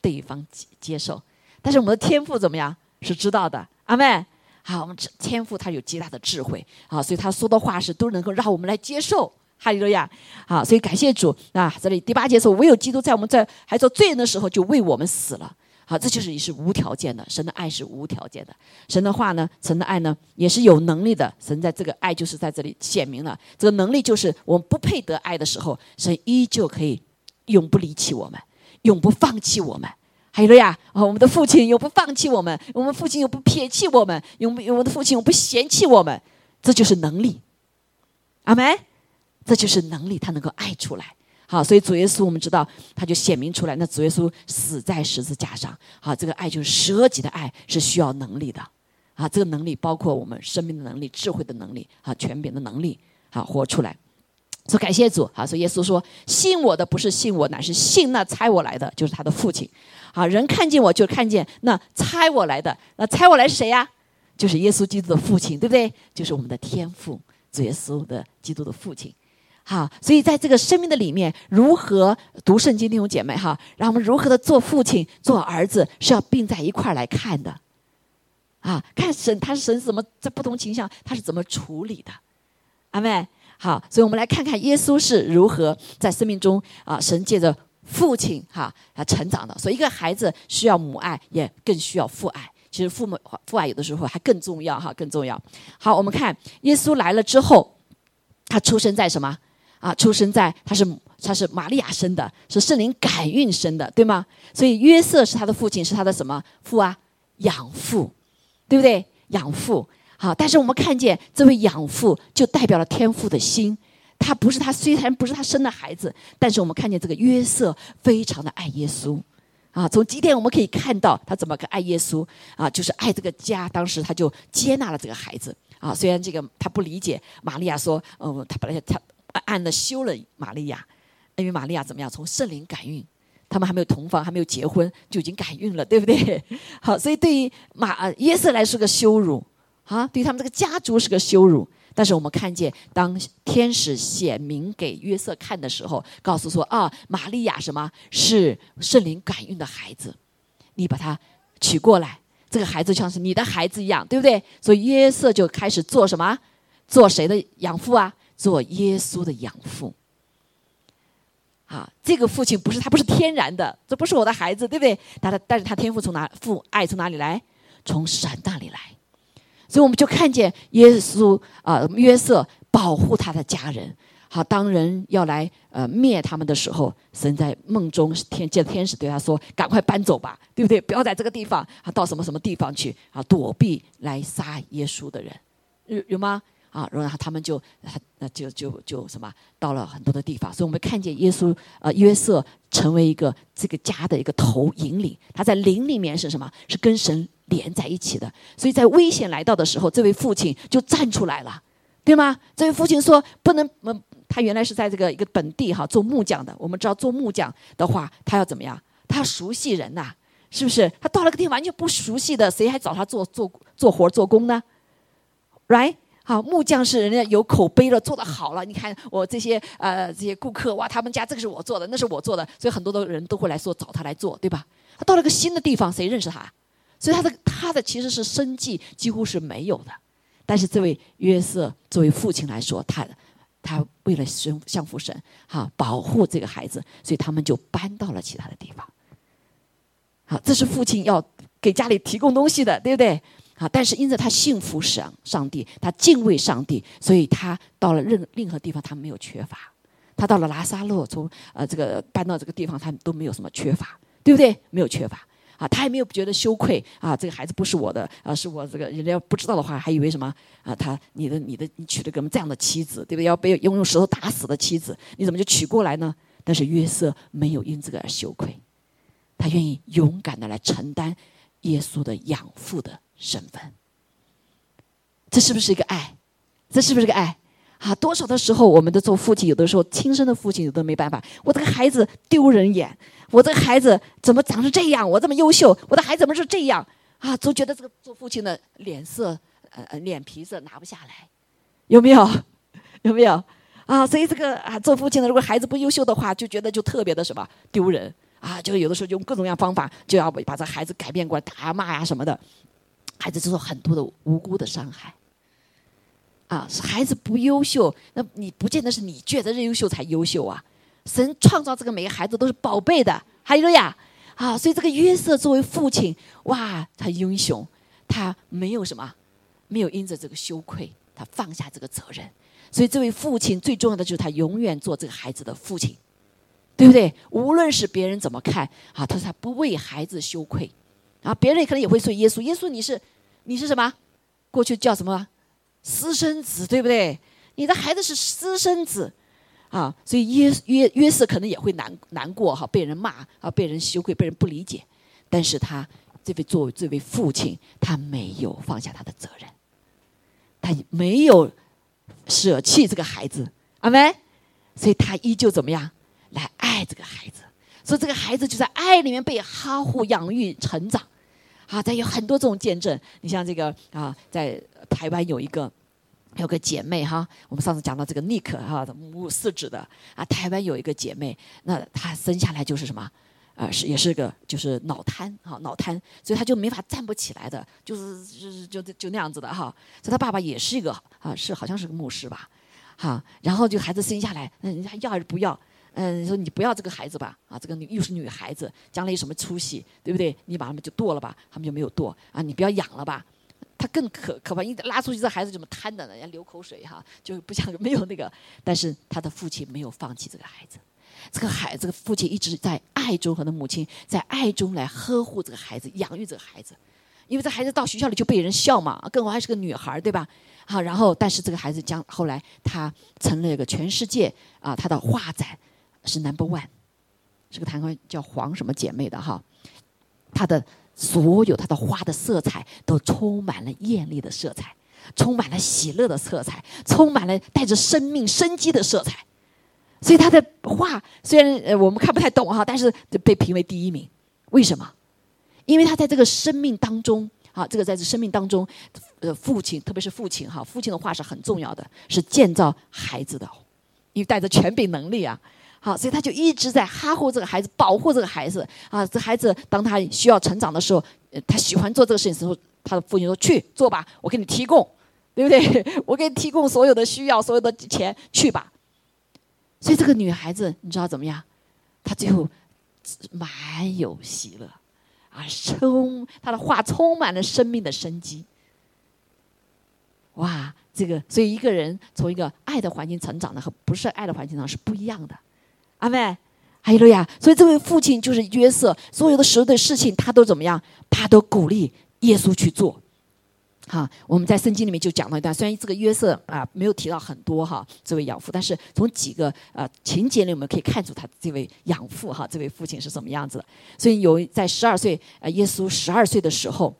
[0.00, 1.22] 对方接接受。
[1.60, 2.74] 但是我们的天赋怎么样？
[3.02, 4.24] 是知道的，阿妹。
[4.62, 10.08] 好，我们天赋他有极大的智慧，好，所以他说的话是都能够让我们来接受，哈利路亚。
[10.46, 11.74] 好，所以感谢主啊！
[11.80, 15.56] 这里第八节说，唯有基督在我们在还做罪人的时候就为我们死了。
[15.90, 18.54] 好，这就是也是无条件的，神的爱是无条件的。
[18.88, 21.32] 神的话呢，神的爱呢也是有能力的。
[21.40, 27.00] 神在这个爱就是在这里显明了，这个能力就是我们不配得爱的时候，神依旧可以
[27.46, 28.38] 永不离弃我们，
[28.82, 29.88] 永不放弃我们。
[30.30, 30.78] 还有了呀！
[30.92, 36.20] 哦，我们的父亲永不放弃我们，我们父亲又不撇弃我们，永不，我们的父亲永不嫌弃我们，
[36.60, 37.40] 这就是能力。
[38.44, 38.78] 阿门，
[39.46, 41.14] 这就是能力，他能够爱出来。
[41.50, 43.74] 好，所以主耶稣我们知道，他就显明出来。
[43.76, 48.60] 那主耶稣死在十字架上，好，这个爱就是舍己的爱，是需要能力的。
[49.14, 52.98] 啊，这个能力包括我们生命的能力、智慧的能力、啊，权柄的能力，
[53.30, 53.96] 好，活出来。
[54.68, 59.66] 说感谢主，好，说耶稣说，信我的不是信我，乃是信那猜我来的，就是他的父亲。
[60.12, 63.88] 啊，人看见我就看见那猜我来的，那猜我来是谁呀？
[64.36, 65.90] 就是耶稣基督的父亲，对不对？
[66.14, 67.18] 就是我们的天父，
[67.50, 69.12] 主耶稣的基督的父亲。
[69.70, 77.54] 好，所以在这个生命的里面，如何读圣经，弟兄姐妹哈，让我们如何的做父亲、做儿子，是要并在一块儿来看的。
[78.60, 82.10] 啊，看神，他是神怎么在不同情况他是怎么处理的？
[82.92, 83.28] 阿妹，
[83.58, 87.54] 好，所以我们来看看耶稣是如何在生命中啊，神借着。
[87.90, 92.50] 父亲哈，啊成长的，所以一个孩子需要母爱，也更需要父爱。
[92.70, 95.40] 其实父母父爱有的时候还更重要哈，更重要。
[95.78, 97.78] 好，我们看耶稣来了之后，
[98.44, 99.34] 他出生在什么
[99.80, 99.94] 啊？
[99.94, 100.86] 出生在他是
[101.20, 104.24] 他是玛利亚生的，是圣灵感孕生的，对吗？
[104.52, 106.96] 所以约瑟是他的父亲，是他的什么父啊？
[107.38, 108.10] 养父，
[108.68, 109.04] 对不对？
[109.28, 109.88] 养父。
[110.16, 113.76] 好，但是我们看见这位养父就代表了天父的心。
[114.18, 119.16] 他不是他，虽然不是他生的孩子，但是我们看见这个约瑟非常的爱耶稣，
[119.70, 123.68] 啊，从几点我们可以看到他怎么个爱耶稣啊，就是爱这个家。
[123.68, 129.00] 当时他就接纳了这个孩子啊，虽然这个他不理解玛利亚说，嗯，他本来他
[129.44, 130.84] 按了修了玛利亚，
[131.36, 133.04] 因为玛利亚怎么样，从圣灵感孕，
[133.48, 136.42] 他们还没有同房，还没有结婚就已经感孕了，对不对？
[136.80, 139.44] 好，所以对于马约瑟来说个羞辱
[139.84, 141.68] 啊，对于他们这个家族是个羞辱。
[141.94, 150.14] 但是我们看见，当天使显明给约瑟看的时候，告诉说啊，玛利亚什么是圣灵感孕的孩子，
[150.74, 151.18] 你把他
[151.60, 154.40] 娶过来，这个孩子像是你的孩子一样，对不对？
[154.60, 156.38] 所以约瑟就开始做什么？
[156.86, 158.14] 做谁的养父啊？
[158.38, 159.92] 做耶稣的养父。
[161.66, 164.98] 啊，这个父亲不是他，不是天然的，这不是我的孩子，对不对？
[165.20, 167.42] 但他，但是他天赋从哪父爱从哪里来？
[167.84, 168.78] 从神那里来。
[169.68, 173.94] 所以我们就看见耶稣啊，约瑟保护他的家人。
[174.30, 180.80] 好，当人要来呃灭他们的时候，神在梦中天见天使对他说：“赶快搬走吧，对不对？
[180.80, 185.34] 不要在这个地方，啊，到什么什么地方去啊，躲避来杀耶稣的人，
[185.86, 186.42] 有有吗？
[186.82, 190.52] 啊，然后他们就他那就就就什么到了很多的地方。
[190.52, 196.50] 所以我们看见耶稣呃约瑟成为一个这个家的一个头引领，他在灵里面是什么？
[196.68, 197.28] 是跟神。
[197.48, 201.62] 连在一起的，所以在危险来到的时候，这位父亲就站出来了，
[202.04, 202.38] 对吗？
[202.54, 206.54] 这位父亲说：“不能，嗯，他原来是在这个一个本地哈做木匠的。
[206.58, 208.78] 我们知道做木匠的话，他要怎么样？
[209.08, 210.12] 他要熟悉人呐，
[210.50, 210.92] 是不是？
[211.00, 214.62] 他到了个地方完全不熟悉的，谁还找他做做做活做工呢
[215.68, 215.96] ？Right？
[216.28, 218.62] 好，木匠是人家有口碑了，做的好了。
[218.62, 224.66] 你看我这些呃这些顾客哇，他们家这个是我做的，那是我做的，所以很多的人都会来说找他来做，对吧？
[224.98, 226.52] 他到了个新的地方，谁认识他？
[227.00, 229.92] 所以他的他的其实是生计几乎是没有的，
[230.44, 233.08] 但是这位约瑟作为父亲来说，他
[233.62, 238.86] 他为了神相父神哈保护这个孩子，所以他们就搬到了其他的地方。
[240.26, 241.24] 好，这是父亲要
[241.58, 243.22] 给家里提供东西的，对不对？
[243.58, 249.58] 啊，但是因着他信服上上帝，他敬畏上帝，所以他到了任任何地方他没有缺乏。
[250.16, 254.56] 他到了拉萨路，从呃这个搬到这个地方，他都没有什么缺乏，对不对？
[254.70, 255.20] 没有缺乏
[255.56, 257.16] 啊，他也没有觉得羞愧啊。
[257.16, 260.74] 这个孩子不是我的啊，是我这个人家要不知道的话，还以为什么啊？
[260.74, 263.24] 他你的你的你娶了个这样的妻子，对不对？
[263.24, 266.14] 要被用用石头打死的妻子，你怎么就娶过来呢？
[266.42, 268.58] 但是约瑟没有因这个而羞愧，
[269.36, 271.14] 他愿意勇敢的来承担
[271.60, 273.60] 耶稣的养父的身份。
[275.28, 276.16] 这是不是一个爱？
[276.70, 277.36] 这是不是个爱？
[277.78, 281.22] 啊，多少的时候，我们的做父亲，有的时候亲生的父亲有的没办法。
[281.44, 282.96] 我这个孩子丢人眼，
[283.30, 285.08] 我这个孩子怎么长成这样？
[285.08, 286.86] 我这么优秀，我的孩子怎么是这样？
[287.18, 289.38] 啊，总觉得这个做父亲的脸色，
[289.70, 291.28] 呃呃，脸皮子拿不下来，
[291.88, 292.28] 有没有？
[293.02, 293.42] 有没有？
[293.86, 302.38] 啊，所以这个啊，做父亲的如果孩子不优秀的话，就觉得就特别的什么丢人啊，就有的时候用各种各样方法，就要把这孩子改变过来，打呀骂呀什么的，
[303.18, 305.14] 孩子受到很多的无辜的伤害。
[306.46, 310.64] 啊，是孩子不优秀，那你不见得是你觉得优秀才优秀啊。
[311.04, 313.94] 神创造这个每个孩子都是宝贝的，还有呀，
[314.34, 317.66] 啊，所以这个约瑟作为父亲，哇，他英雄，
[318.06, 319.14] 他没有什么，
[319.68, 322.26] 没有因着这个羞愧，他放下这个责任。
[322.70, 325.96] 所以这位父亲最重要的就是他永远做这个孩子的父亲，
[326.76, 327.14] 对不对？
[327.30, 330.70] 无论是别人怎么看，啊，他说他不为孩子羞愧，
[331.22, 333.00] 啊，别人可能也会说耶稣，耶稣你是
[333.44, 333.92] 你是什么？
[334.50, 335.26] 过去叫什么？
[335.82, 337.18] 私生子对不对？
[337.54, 339.12] 你的孩子是私生子，
[339.68, 344.84] 啊，所以约约约瑟可能也会难难过哈，被人骂啊，被人羞愧，被人不理解。
[345.28, 345.86] 但是他
[346.24, 349.48] 这位作为这位父亲，他没有放下他的责任，
[350.60, 351.50] 他没有
[352.26, 353.50] 舍弃这个孩子，
[353.80, 354.14] 阿门。
[354.76, 355.90] 所以他依旧怎么样
[356.30, 357.42] 来爱这个孩子？
[357.88, 361.00] 所以这个孩子就在爱里面被呵护养育成长，
[361.68, 363.00] 啊，他有很多这种见证。
[363.22, 365.72] 你像这个啊，在台湾有一个。
[366.36, 369.78] 有个姐妹哈，我们上次讲到这个尼克哈，母四指的
[370.14, 373.10] 啊，台湾有一个姐妹，那她生下来就是什么，
[373.56, 379.74] 啊是也是个就是脑瘫哈，脑瘫，所以她就没法站不起来的，就是就是就就那样子的哈。
[380.00, 382.48] 所以她爸爸也是一个啊，是好像是个牧师吧，
[382.96, 385.58] 哈，然后就孩子生下来，那人家要还是不要？
[386.00, 390.34] 嗯，说你不要这个孩子吧，啊，这个女又是女孩子，将来有什么出息，对不对？
[390.44, 393.26] 你把他们就剁了吧，他们就没有剁啊，你不要养了吧。
[393.76, 396.12] 他更可可怕，一拉出去这孩子怎么瘫的呢？
[396.12, 398.32] 人家流口水哈，就不像没有那个。
[398.62, 400.78] 但是他的父亲没有放弃这个孩子，
[401.32, 406.76] 这个孩这个父亲一直在爱中和他母亲在爱中来呵护这个孩子，养育这个孩子。
[407.26, 410.26] 因为这孩子到学校里就被人笑嘛，更何况还是个女孩，对吧？
[410.64, 415.58] 好，然后但是这个孩子将后来他成了一个全世界啊，他的画展
[416.08, 416.64] 是 number one，
[417.50, 419.42] 是个台湾叫黄什么姐妹的哈，
[420.32, 420.64] 她的。
[421.00, 424.74] 所有她的花的色彩都充满了艳丽的色彩，
[425.14, 429.24] 充满了喜乐的色彩，充满了带着生命生机的色彩。
[430.00, 432.92] 所以她的画虽然呃我们看不太懂哈，但是
[433.22, 434.08] 被评为第一名。
[434.50, 434.92] 为什么？
[435.66, 438.66] 因为她在这个生命当中啊，这个在这生命当中，
[439.20, 443.48] 呃，父亲特别是父亲哈，父亲的话是很重要的，是建造孩子的，
[444.14, 445.40] 因为带着权柄能力啊。
[445.88, 449.06] 啊，所以他就一直在哈护这个孩子，保护这个孩子啊。
[449.06, 451.02] 这孩子当他需要成长的时候，
[451.46, 454.86] 他喜欢做这个事情的时候，他的父亲说：“去做吧，我给你提供，
[455.34, 455.84] 对不对？
[456.04, 458.72] 我给你提供所有的需要，所有的钱，去吧。”
[459.80, 461.42] 所以这个女孩子，你知道怎么样？
[462.04, 462.48] 她最后
[463.30, 463.48] 满
[463.96, 464.66] 有喜乐
[465.30, 468.44] 啊，充她的话充满了生命的生机。
[470.34, 475.38] 哇，这个所以一个人从一个爱的环境成长的和不是爱的环境上是不一样的。
[475.98, 476.36] 阿妹，
[476.80, 477.28] 还有了呀！
[477.40, 480.80] 所以这位父亲就是约瑟，所有的时候的事情他都怎么样？
[481.10, 483.00] 他都鼓励耶稣去做。
[483.86, 493.64] 哈，我们在圣经里面就讲到一段，虽然这个约瑟啊没有提到很多哈，这位养父，但是从几个呃情节里我们可以看出他这位养父哈，这位父亲是什么样子的。
[493.96, 496.94] 所以有在十二岁，呃，耶稣十二岁的时候。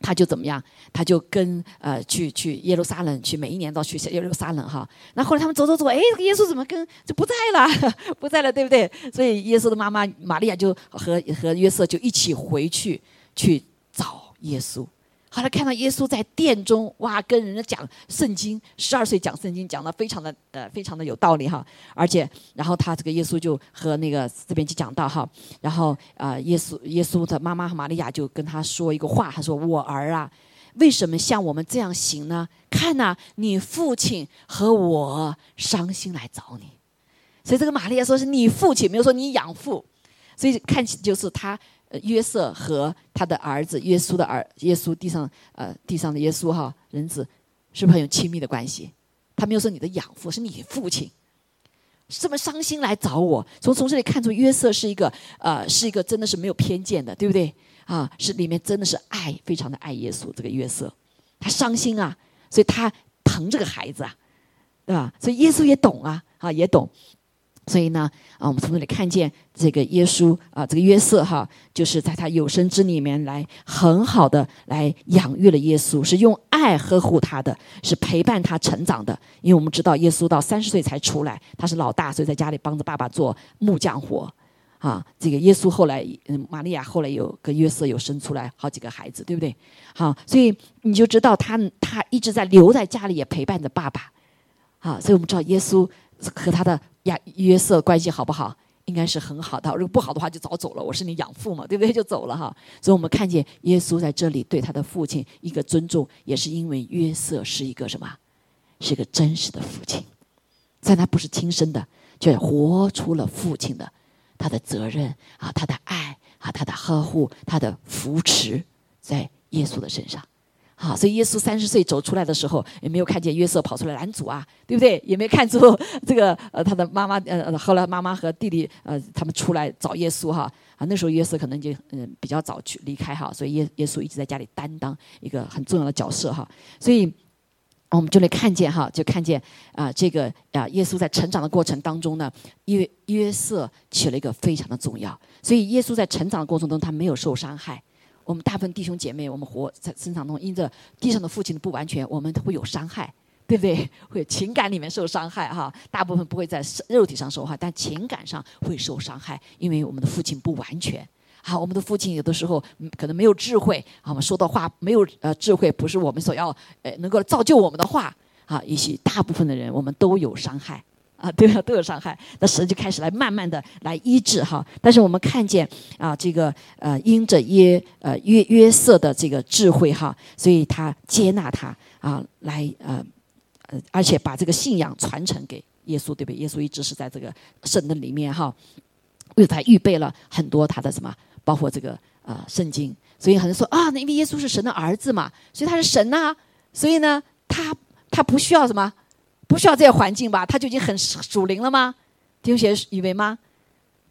[0.00, 0.62] 他就怎么样？
[0.92, 4.88] 他就跟呃去去耶路撒冷去，每一年都去耶路撒冷哈。
[5.14, 7.68] 那后来他们走走走，哎，耶稣怎么跟就不在了？
[8.20, 8.90] 不在了，对不对？
[9.12, 13.00] 所以耶稣的妈妈玛利亚就和和约瑟就一起回去
[13.34, 14.86] 去找耶稣。
[15.36, 21.62] 后来看到耶稣在殿中，哇，跟人家讲圣经，十二岁讲圣经，讲的非常的呃，非常的有道理哈。
[21.94, 25.28] 而且，然后他这个耶稣就和那个这边就讲到哈，
[25.60, 30.30] 然后啊，耶稣耶稣的妈妈和玛利亚就跟他说一个话，他说：“我儿啊，
[30.76, 32.48] 为什么像我们这样行呢？
[32.70, 36.70] 看呐，你父亲和我伤心来找你。
[37.44, 39.84] 所以这个玛利亚说是你父亲，没有说你养父。
[40.38, 41.58] 所以看起就是他
[42.02, 47.26] 约瑟和他的儿子耶稣的儿耶稣地上呃地上的耶稣哈人子，
[47.72, 48.90] 是不是很有亲密的关系？
[49.34, 51.10] 他没有说你的养父是你父亲，
[52.08, 53.46] 这么伤心来找我。
[53.60, 57.54] 从从这里看出约瑟是一个呃是一个真的是没有偏见的，对不对？
[57.84, 60.32] 啊，是里面真的是爱，非常的爱耶稣。
[60.34, 60.92] 这个约瑟，
[61.38, 62.16] 他伤心啊，
[62.50, 64.16] 所以他疼这个孩子啊，
[64.84, 65.12] 对吧？
[65.20, 66.88] 所以耶稣也懂啊，啊，也懂。
[67.66, 79.18] 所以呢，啊，我们从这里看见这个耶稣啊，这个约瑟哈，就是在他有生之里面来很好的来养育了耶稣，是用爱呵护他的，是陪伴他成长的。
[79.40, 84.32] 因为我们知道耶稣到三十岁才出来，他是老大，所以在家里帮着爸爸做木匠活。
[84.78, 89.56] 啊，这个耶稣后来，嗯，玛利亚后来有跟约瑟有生出来好几个孩子，对不对？
[89.92, 94.12] 好，所以你就知道他他一直在留在家里也陪伴着爸爸。
[94.78, 95.88] 啊，所以我们知道耶稣
[96.36, 98.56] 和他的亚约瑟关系好不好？
[98.84, 99.68] 应该是很好的。
[99.74, 100.82] 如果不好的话，就早走了。
[100.82, 101.92] 我是你养父嘛，对不对？
[101.92, 102.56] 就走了哈。
[102.80, 108.08] 所以我们看见耶稣在这里对他的父亲一个尊重，也是因为约瑟是一个什么？
[108.78, 110.04] 是一个真实的父亲，
[110.80, 111.88] 在他不是亲生的，
[112.20, 113.90] 却活出了父亲的。
[114.38, 118.62] 他的责任啊，他的爱啊，他的呵护，他的扶持，
[119.00, 120.22] 在耶稣的身上，
[120.78, 125.02] 好，所以耶稣三十岁走出来的时候，也没有看见约瑟跑出来拦阻啊，对不对？
[125.04, 125.58] 也没看出
[126.06, 130.42] 这个呃，他的妈妈呃，后来妈妈和弟弟呃，他们出来找耶稣哈
[130.76, 136.46] 啊，那时候约瑟可能就嗯比较早去离开哈，所以耶耶稣一直在家里担当一个很重要的角色哈，
[136.78, 137.12] 所以。
[137.88, 139.40] 我们就能看见哈，就看见
[139.72, 142.28] 啊，这个啊，耶稣在成长的过程当中呢，
[142.64, 145.18] 约约瑟起了一个非常的重要。
[145.40, 147.80] 所以耶稣在成长的过程中，他没有受伤害。
[148.26, 153.10] 我们大部分弟兄姐妹，我们活在生长中，因着地上的父亲的不完全，我们会有伤害，
[153.46, 153.88] 对不对？
[154.10, 155.72] 会情感里面受伤害哈。
[155.92, 161.08] 大部分不会在肉体上受害，但情感上会受伤害，因为我们的父亲不完全。
[161.40, 162.60] 好，我们的父亲有的时候
[162.98, 166.48] 可能没有智慧，啊，我们说的话没有呃智慧，不是我们所要
[166.82, 168.12] 呃能够造就我们的话，
[168.46, 170.82] 啊，也许大部分的人我们都有伤害，
[171.16, 171.60] 啊，对吧？
[171.66, 174.64] 都有伤害，那神就开始来慢慢的来医治哈。
[174.80, 183.04] 但是我们看见啊，这个呃因着约呃约约瑟的这个智慧哈，所以他接纳他啊，来呃
[183.68, 186.36] 呃，而且把这个信仰传承给耶稣，对不对？
[186.36, 187.32] 耶稣一直是在这个
[187.64, 188.54] 神的里面哈，
[189.36, 191.12] 为他预备了很多他的什么？
[191.44, 196.34] 包括这个呃圣经，所以很多人说啊，那因为耶稣是神的儿子嘛，所以他是神呐，
[196.72, 197.74] 所以呢，他
[198.10, 198.92] 他不需要什么，
[199.46, 201.94] 不需要这些环境吧，他就已经很属灵了吗？
[202.42, 203.38] 弟兄姐妹以为吗？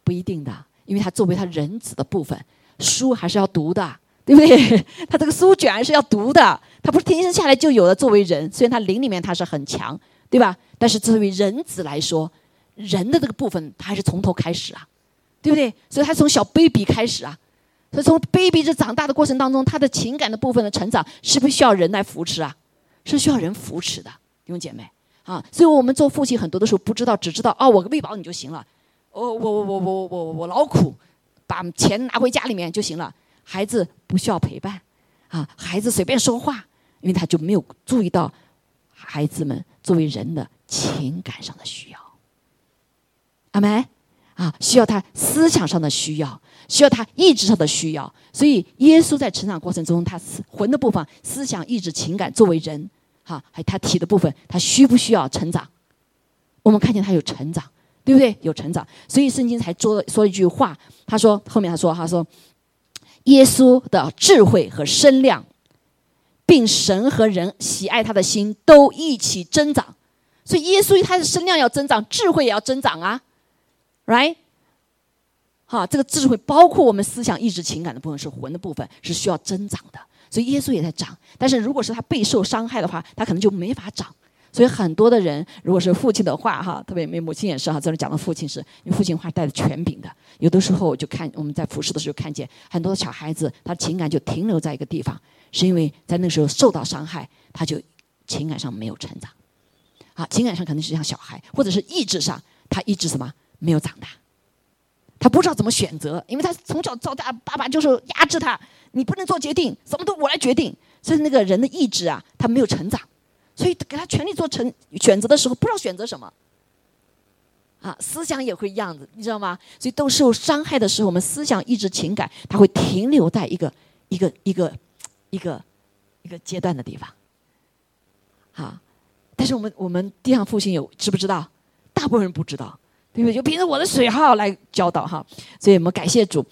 [0.04, 0.52] 不一定的，
[0.84, 2.38] 因为他作为他人子的部分，
[2.78, 4.84] 书还是要读的，对不对？
[5.08, 7.94] 他这个书卷是要读的，他不是天生下来就有的。
[7.94, 9.98] 作为人，虽然他灵里面他是很强，
[10.30, 10.56] 对吧？
[10.78, 12.30] 但是作为人子来说，
[12.74, 14.86] 人的这个部分，他还是从头开始啊。
[15.42, 15.72] 对不对？
[15.88, 17.38] 所以他从小 baby 开始啊，
[17.92, 22.52] 所以从 baby 这长大的过程当中，他的情感的部分的成长，是不是需要人来扶持啊？
[23.04, 24.10] 是需要人扶持的，
[24.44, 24.84] 弟兄姐妹
[25.26, 25.44] 啊。
[25.52, 28.66] 所以我们做父亲很多的时候不知道，只知道哦，我喂饱你就行了，
[29.10, 30.94] 哦我我我我我我我劳苦，
[31.46, 33.14] 把钱拿回家里面就行了。
[33.44, 34.80] 孩子不需要陪伴
[35.28, 36.64] 啊，孩子随便说话，
[37.02, 38.32] 因为他就没有注意到
[38.90, 41.98] 孩子们作为人的情感上的需要。
[43.50, 43.84] 阿梅。
[44.36, 48.14] 啊，需要他思想上的需要，需要他意志上的需要。
[48.30, 52.90] 所以，耶稣在成长过程中，他魂的部分、思想、意志、情感，作为人，
[53.28, 55.66] 哈，还他体的部分，他需不需要成长？
[56.62, 57.64] 我们看见他有成长，
[58.04, 58.36] 对不对？
[58.40, 58.86] 有成长。
[59.08, 62.24] 所以，圣经才说说一句话，他说后面他说，他说，
[63.24, 65.44] 耶稣的智慧和身量，
[66.46, 69.96] 并神和人喜爱他的心都一起增长。
[70.44, 73.20] 所以，耶稣他的身量要增长，智慧也要增长啊。
[74.06, 74.36] right，
[75.64, 79.98] 哈，这个智慧包括我们思想、意志、情感的部分，是魂的部分，是需要增长的。
[80.30, 84.14] 所以耶稣也在长，但是如果是他备受伤害的话，他可能就没法长。
[84.52, 90.10] 所以很多的人，如果是父亲的话，哈，特别没母亲也是哈，这里讲的父亲是，因为父亲话带着权柄的。
[90.38, 95.20] 有的时候就看我们在服侍的时候看见很多的小孩子，他情感就停留在一个地方，
[95.52, 97.78] 是因为在那时候受到伤害，他就
[98.26, 99.30] 情感上没有成长。
[100.14, 103.30] 啊，情感上可能是像小孩，或者是意志上，他意志什么？
[103.58, 104.08] 没有长大，
[105.18, 108.58] 他不知道怎么选择，因为他从小到大，爸爸就是压制他，
[108.92, 110.74] 你不能做决定，什么都我来决定。
[111.02, 113.00] 所以那个人的意志啊，他没有成长，
[113.54, 116.32] 所以给他权利做成选择的时候，不知道选择什么。
[117.80, 119.56] 啊，思想也会一样子，你知道吗？
[119.78, 123.72] 所以都受伤害的时候，我们思想、意志、情感，他会停留在一个
[124.08, 124.72] 一个一个
[125.30, 125.62] 一个
[126.22, 127.08] 一个阶段的地方。
[128.50, 128.76] 好，
[129.36, 131.48] 但是我们我们地上父亲有知不知道？
[131.92, 132.76] 大部分人不知道，
[133.16, 133.34] 对不对？
[133.34, 135.24] 就凭着我的水号来教导哈。
[135.58, 136.44] 所以我们感谢主。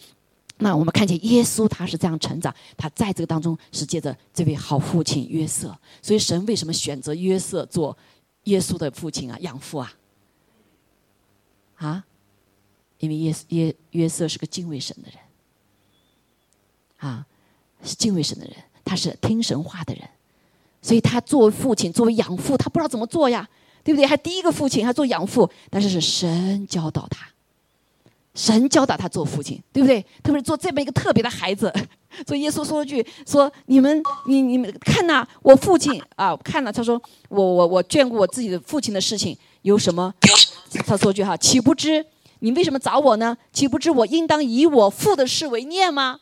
[0.57, 5.77] 那我们看见耶稣他是这样成长，他在这个当中是借着这位好父亲约瑟。
[6.01, 7.97] 所以神为什么选择约瑟做
[8.45, 9.93] 耶稣的父亲啊、养父啊？
[11.77, 12.05] 啊？
[13.01, 15.19] 因为耶约约瑟是个敬畏神的人，
[17.11, 17.27] 啊，
[17.83, 20.09] 是敬畏神的人，他是听神话的人，
[20.81, 23.47] 所以他作为父亲，作为养父，他不知道怎么做呀，
[23.85, 24.07] 对不对？
[24.07, 27.29] 还第一个父亲，还做养父，但是是神教导他。
[28.35, 30.03] 神教导他做父亲，对不对？
[30.23, 31.73] 特别是做这么一个特别的孩子。
[32.27, 36.73] 所以耶稣说了句：“说你们，你你们看呐，我父亲啊，看了。
[36.73, 40.13] 他说我我我眷顾我自己的父亲的事情有什么？
[40.87, 42.05] 他说句哈，岂不知
[42.41, 43.37] 你为什么找我呢？
[43.53, 46.21] 岂不知我应当以我父的事为念吗？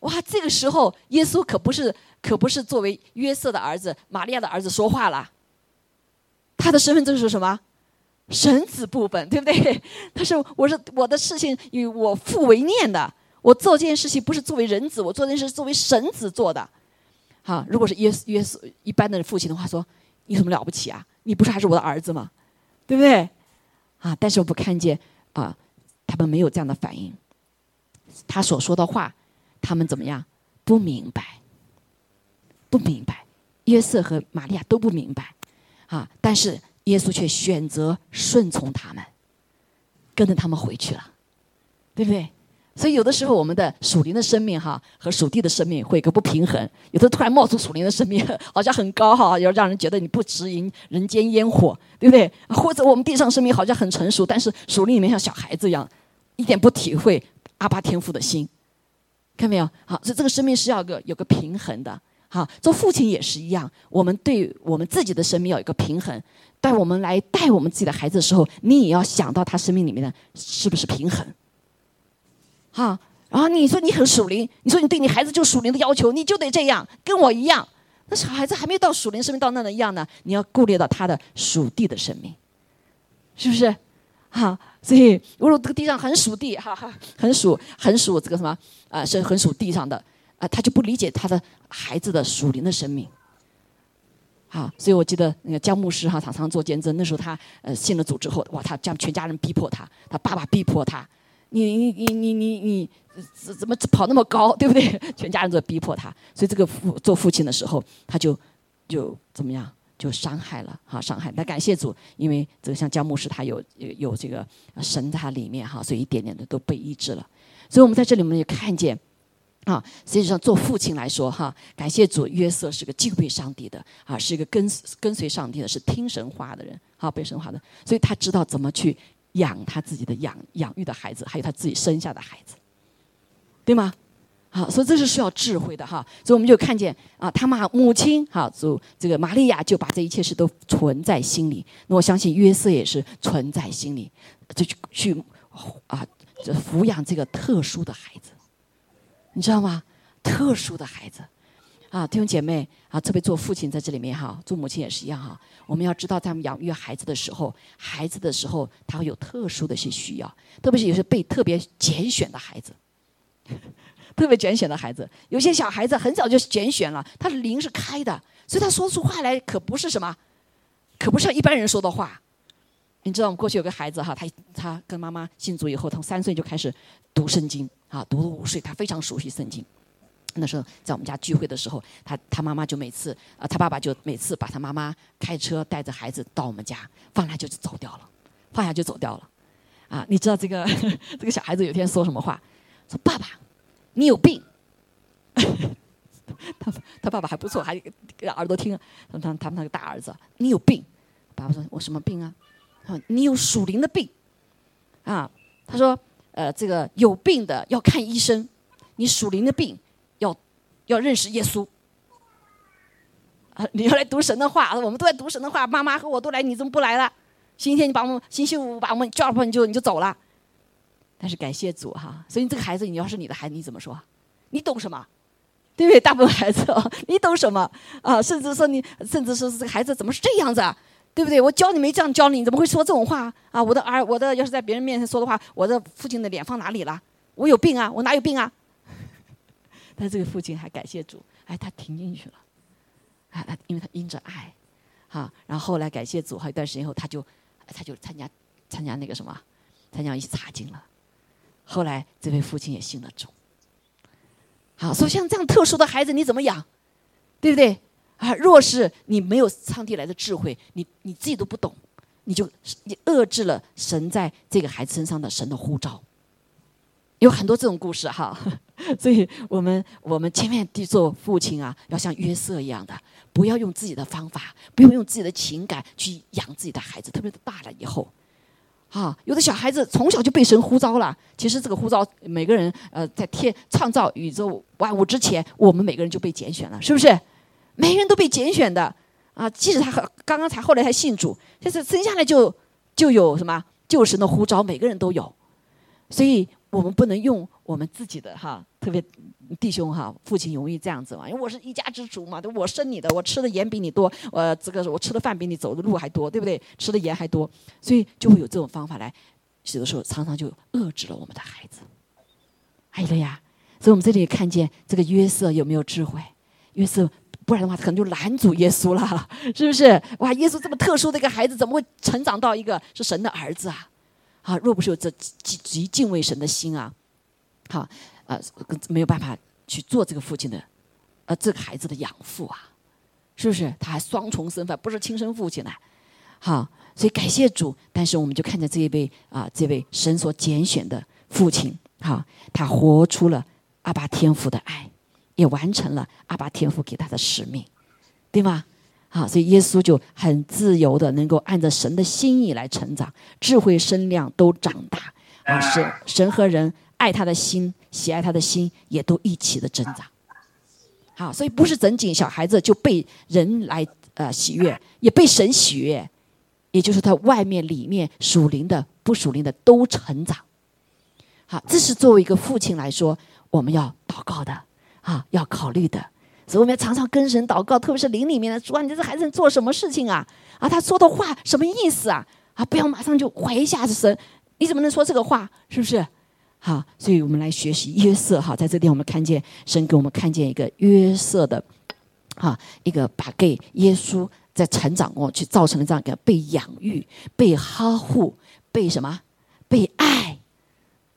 [0.00, 5.30] 哇，这个时候耶稣可不是可不是作为约瑟的儿子、玛利亚的儿子说话了。
[6.58, 7.58] 他的身份证是什么？”
[8.28, 9.82] 神子部分，对不对？
[10.12, 16.68] 他说：“我是我的事情与我父为念的，我做这件事情不是作为人子，我做这件事是作为神子做的。”
[17.40, 19.86] 好，如果是耶耶稣一般的父亲的话，说
[20.26, 21.06] ：“你什么了不起啊？
[21.22, 22.30] 你不是还是我的儿子吗？
[22.86, 23.26] 对不对？”
[24.00, 24.98] 啊，但是我不看见
[25.32, 25.56] 啊，
[26.06, 27.10] 他们没有这样的反应。
[28.26, 29.14] 他所说的话，
[29.62, 30.22] 他们怎么样？
[30.64, 31.40] 不明白，
[32.68, 33.24] 不明白。
[33.64, 35.34] 约瑟和玛利亚都不明白
[35.88, 36.58] 啊，但是。
[36.88, 39.04] 耶稣却选择顺从他们，
[40.14, 41.06] 跟着他们回去了，
[41.94, 42.26] 对不对？
[42.74, 52.32] 所以有的时候我们的属灵的生命哈和属地的生命会有个不平衡，有的突然冒出属灵的生命，好像很高哈，要让人觉得你不直迎人间烟火，对不对？
[52.48, 55.86] 或者我们地上生命好像很成熟，但是属灵里面像小孩子一样，
[56.36, 57.22] 一点不体会
[57.58, 58.48] 阿巴天父的心，
[59.36, 59.68] 看没有？
[59.84, 62.00] 好，所以这个生命是要个有个平衡的。
[62.28, 66.22] 好，做父亲也是一样，我们对我们自己的生命要有一个平衡。
[66.60, 71.24] 带我们来带我们自己的孩子的时候，你也要想到他生命里面的是不是平衡？
[72.72, 72.98] 哈，
[73.30, 77.66] 然后你说你很属灵，你说你对你孩子就属灵的要求，你就得这样，跟我一样。
[78.08, 82.34] 那小孩子还没到属灵生命到那的一样呢，你要顾虑到他的属地的生命，
[83.36, 83.74] 是不是？
[84.30, 88.56] 哈，所以如果这个地上很属地，哈哈，很属很属这个什么
[88.88, 90.02] 啊，是很属地上的
[90.38, 93.06] 啊，他就不理解他的孩子的属灵的生命。
[94.50, 96.96] 好，所以我记得那个姜牧师哈，常常做见证。
[96.96, 101.06] 那时候他呃信了主之后，哇，他将全家人逼迫他，他爸爸逼迫他，
[101.50, 102.90] 你你你你你你
[103.34, 104.98] 怎怎么跑那么高，对不对？
[105.14, 108.38] 全家人都在逼迫他，所以这个父做父亲的时候，他就
[108.88, 111.30] 就怎么样，就伤害了哈，伤害。
[111.36, 114.46] 但感谢主，因为这个像姜牧师他有有有这个
[114.80, 117.28] 神在他里面哈，所以一点点的都被医治了。
[117.68, 118.98] 所以我们在这里面也看见。
[119.68, 124.66] 啊，实际上做父亲来说，哈，感谢主，约瑟是个敬畏上帝的，啊，是一个跟
[124.98, 128.96] 跟随上帝的，是听神话的人，好被神话的，所以他知道怎么去
[129.32, 132.54] 养他自己的养养育的孩子，还有他自己生下的孩子，
[133.62, 133.92] 对吗？
[134.48, 136.02] 好，所以这是需要智慧的哈。
[136.24, 141.62] 所以我们就看见啊，他妈母亲哈，主这个玛利亚就把这一切事都存在心里。
[141.88, 144.10] 那我相信约瑟也是存在心里，
[144.56, 145.24] 就去去
[145.88, 146.06] 啊，
[146.42, 148.30] 这抚养这个特殊的孩子。
[149.38, 149.80] 你知道吗？
[150.20, 151.22] 特殊的孩子，
[151.90, 155.40] 啊，弟兄姐妹啊，特别做父亲在这里面哈，做母亲也是一样哈。
[155.64, 162.72] 我们要知道，在我们养育孩子的时候，孩子的时候，他会有特殊的一些需要，特别是有些被特别拣选的孩子，
[164.16, 170.16] 特别拣选的孩子，有些小孩子很早就拣选了，他的灵是开的，所以他说出话来可不是什么，
[170.98, 172.20] 可不是像一般人说的话。
[173.02, 176.72] 你知道，我们过去有个孩子哈，他他跟妈妈信主以后，从三岁就开始
[177.14, 177.68] 读圣经。
[177.88, 179.64] 啊，读了五岁，他非常熟悉圣经。
[180.34, 188.00] 那时候在我们家聚会的时候，他他妈妈就每次啊，他爸爸就每次把他妈妈开车带着孩子到我们家，放下就走掉了，
[188.52, 189.28] 放下就走掉了。
[189.88, 190.66] 啊，你知道这个
[191.18, 192.38] 这个小孩子有天说什么话？
[192.90, 193.26] 说爸爸，
[193.94, 194.42] 你有病。
[195.34, 196.70] 他
[197.00, 197.80] 他爸爸还不错，还
[198.18, 198.78] 给耳朵听。
[199.10, 200.84] 他他他那个大儿子，你有病。
[201.34, 202.34] 爸爸说，我什么病啊？
[203.08, 204.08] 你有属灵的病。
[205.04, 205.30] 啊，
[205.66, 205.98] 他说。
[206.32, 208.48] 呃，这个有病的要看医生，
[208.94, 209.76] 你属灵的病
[210.18, 210.36] 要
[210.86, 211.66] 要认识耶稣
[213.54, 213.66] 啊！
[213.72, 215.66] 你要来读神的话，我们都在读神的话。
[215.66, 217.12] 妈妈和我都来，你怎么不来了？
[217.56, 220.16] 星期天你把我们，星期五把我们叫了，你就你就走了。
[221.18, 224.00] 但是感谢主哈，所以这个孩子，你要是你的孩子，你怎么说？
[224.50, 225.04] 你懂什么？
[225.74, 225.98] 对不对？
[225.98, 226.64] 大部分孩子，
[227.08, 227.68] 你懂什么
[228.00, 228.22] 啊？
[228.22, 230.78] 甚至说你，甚至说是这个孩子怎么是这样子啊？
[231.18, 231.40] 对不对？
[231.40, 233.60] 我教你没这样教你，你怎么会说这种话啊？
[233.60, 237.02] 我的儿，我的要是在别人面前说的话，我的父亲的脸放哪里了？
[237.34, 237.90] 我有病啊？
[237.90, 238.52] 我哪有病啊？
[239.98, 242.34] 但这个父亲还感谢主，哎，他听进去了，
[243.32, 244.54] 啊，他因为他因着爱，
[245.08, 247.20] 哈，然后后来感谢主，好一段时间后，他就
[247.66, 248.30] 他就参加
[248.70, 249.36] 参加那个什么，
[249.90, 250.80] 参加一起查经了。
[251.64, 253.26] 后来这位父亲也信了主。
[254.76, 256.64] 好，说像这样特殊的孩子你怎么养，
[257.40, 257.80] 对不对？
[258.18, 261.74] 啊，若是你没有上帝来的智慧，你你自己都不懂，
[262.24, 262.48] 你就
[262.84, 266.00] 你遏制了神在这个孩子身上的神的呼召。
[267.20, 268.36] 有很多这种故事哈，
[268.96, 272.96] 所以我们我们千万地做父亲啊，要像约瑟一样的，
[273.32, 278.06] 不要用自己的方法，不用用自己的情感去养自己的孩子，特别是大了以后，
[278.90, 281.16] 啊，有的小孩子从小就被神呼召了。
[281.36, 287.18] 其实这个呼召，每个人呃，在天创造宇宙万物之前，我们每个人就被拣选了，是不是？
[287.78, 288.94] 每个人都被拣选的
[289.34, 289.90] 啊，即使他
[290.24, 292.54] 刚刚才后来才信主，就是生下来就
[292.94, 295.34] 就有什么救神的呼召，每个人都有，
[296.10, 296.46] 所以。
[296.70, 299.02] 我们不能用我们自己的哈，特别
[299.58, 306.60] 弟兄哈，父亲容易这样子嘛，因为我是一家之主嘛，我生你的，我吃的盐比你多，我这个我吃的饭比你走的路还多，对不对？
[306.76, 307.50] 吃的盐还多，
[307.80, 309.10] 所以就会有这种方法来，
[309.72, 311.80] 有的时候常常就遏制了我们的孩子。
[312.90, 313.40] 还有了呀，
[313.80, 316.20] 所以我们这里看见这个约瑟有没有智慧？
[316.74, 317.10] 约瑟
[317.48, 319.26] 不然的话，可能就拦阻耶稣了，
[319.56, 320.00] 是不是？
[320.18, 323.88] 哇，耶稣这么特殊的一个孩子，怎么会成长到一个是神的儿子啊？
[324.42, 326.92] 啊，若不是有这极极敬畏神的心啊，
[327.70, 327.88] 好，
[328.26, 328.38] 呃，
[328.90, 329.34] 没有办法
[329.66, 330.62] 去做这个父亲的，
[331.24, 332.68] 呃，这个孩子的养父啊，
[333.34, 333.74] 是不是？
[333.80, 335.70] 他还双重身份，不是亲生父亲呢。
[336.38, 337.74] 好，所以感谢主。
[337.94, 342.22] 但是我们就看见这一位啊，这位神所拣选的父亲，好，
[342.52, 343.42] 他活出了
[343.82, 344.90] 阿爸天父的爱，
[345.38, 347.64] 也完成了阿爸天父给他的使命，
[348.32, 348.64] 对吗？
[349.08, 355.14] 好，所以耶稣就很自由的，能够按照神的心意来成长，智慧、身量都长大。
[355.44, 360.04] 啊，神神和人爱他的心，喜爱他的心，也都一起的增长。
[361.14, 366.10] 好，所以不是整仅小孩子就被人来呃喜悦，也被神喜悦，
[366.72, 370.36] 也就是他外面、里面属灵的、不属灵的都成长。
[371.46, 373.16] 好，这是作为一个父亲来说，
[373.50, 374.64] 我们要祷告的
[375.08, 376.04] 啊，要考虑的。
[376.46, 380.26] 所以我们要常常跟神祷告，特别是灵里面的主啊，你这孩子做什么事情啊？
[380.58, 382.26] 啊，他说的话什么意思啊？
[382.52, 384.18] 啊，不要马上就怀疑下子神，
[384.58, 385.50] 你怎么能说这个话？
[385.70, 386.06] 是不是？
[386.58, 388.38] 好，所以我们来学习约瑟。
[388.38, 391.62] 哈，在这点我们看见神给我们看见一个约瑟的，
[392.36, 398.36] 哈，一个把给耶稣在成长过去造成了这样一个被养育、被呵护、
[398.70, 399.20] 被什么、
[399.68, 400.38] 被爱，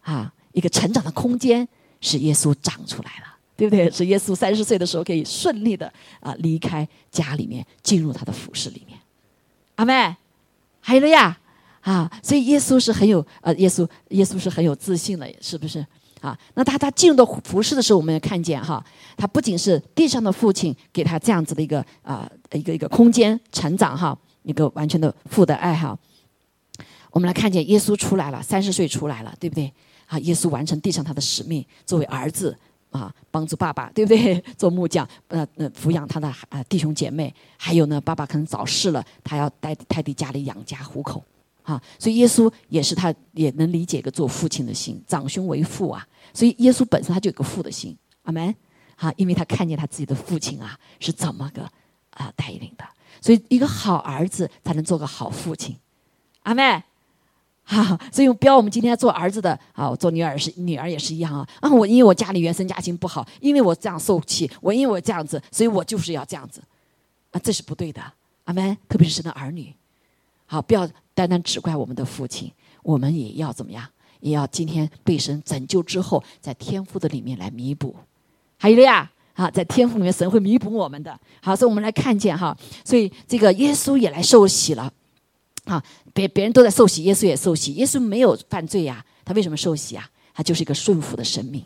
[0.01, 1.67] 啊，一个成长的空间，
[1.99, 3.30] 使耶稣长出来了。
[3.55, 3.89] 对不对？
[3.91, 8.97] 是耶稣三十岁的时候可以顺利的啊离开家里面，进入他的服饰里面。
[9.75, 10.15] 阿妹，
[10.79, 11.37] 还有了呀
[11.81, 12.11] 啊！
[12.21, 15.85] 所以耶稣是很有呃，耶稣耶稣是很有自信的，是不是
[16.21, 16.37] 啊？
[16.53, 18.83] 那他他进入到服饰的时候，我们也看见哈，
[19.17, 25.97] 他不仅是地上的父亲给他这样子的一个啊一个一个空间成长哈，一个完全的父的爱好。
[27.11, 29.71] 我们来看见耶稣出来了，三十岁出来了，对不对？
[30.05, 32.55] 啊，耶稣完成地上他的使命，作为儿子。
[32.91, 34.39] 啊，帮助爸爸，对不对？
[34.57, 41.23] 做木匠，呃，呃，抚养他的啊弟兄姐妹，还有呢，爸爸可能早逝了，他要代代替家里养家糊口，
[41.63, 48.53] 啊，所以耶稣也是他也能理解一个做父亲的心，长兄为父啊，所以耶稣本身他就有个父的心，阿门，
[48.97, 51.63] 啊，因为他看见他自己的父亲啊是怎么个
[52.11, 52.83] 啊带领的，
[53.21, 55.77] 所以一个好儿子才能做个好父亲，
[56.43, 56.83] 阿门。
[57.72, 61.72] 哈， 所以不要我们今天做儿子的啊，做女儿是女儿也是一样啊啊！
[61.72, 66.61] 我因为我家里原生家庭不好，因为我这样受气，我因为我这样子，所以我就是要这样子，
[67.32, 68.01] 啊，这是不对的，
[68.43, 68.78] 阿门。
[68.89, 69.74] 特别是生的儿女，
[70.45, 72.51] 好，不要单单只怪我们的父亲，
[72.84, 73.88] 我们也要怎么样？
[74.19, 77.95] 也要今天被神拯救之后，在天父的里面来弥补。
[78.57, 81.17] 还有了呀，啊，在天赋里面，神会弥补我们的。
[81.41, 84.91] 好，所以我们来看见哈，所以这个耶稣也来受洗了。
[85.66, 85.84] 啊，
[86.14, 87.74] 别别人都在受洗，耶稣也受洗。
[87.74, 90.09] 耶稣没有犯罪呀，他为什么受洗啊？
[90.34, 91.64] 他就是一个顺服的生命，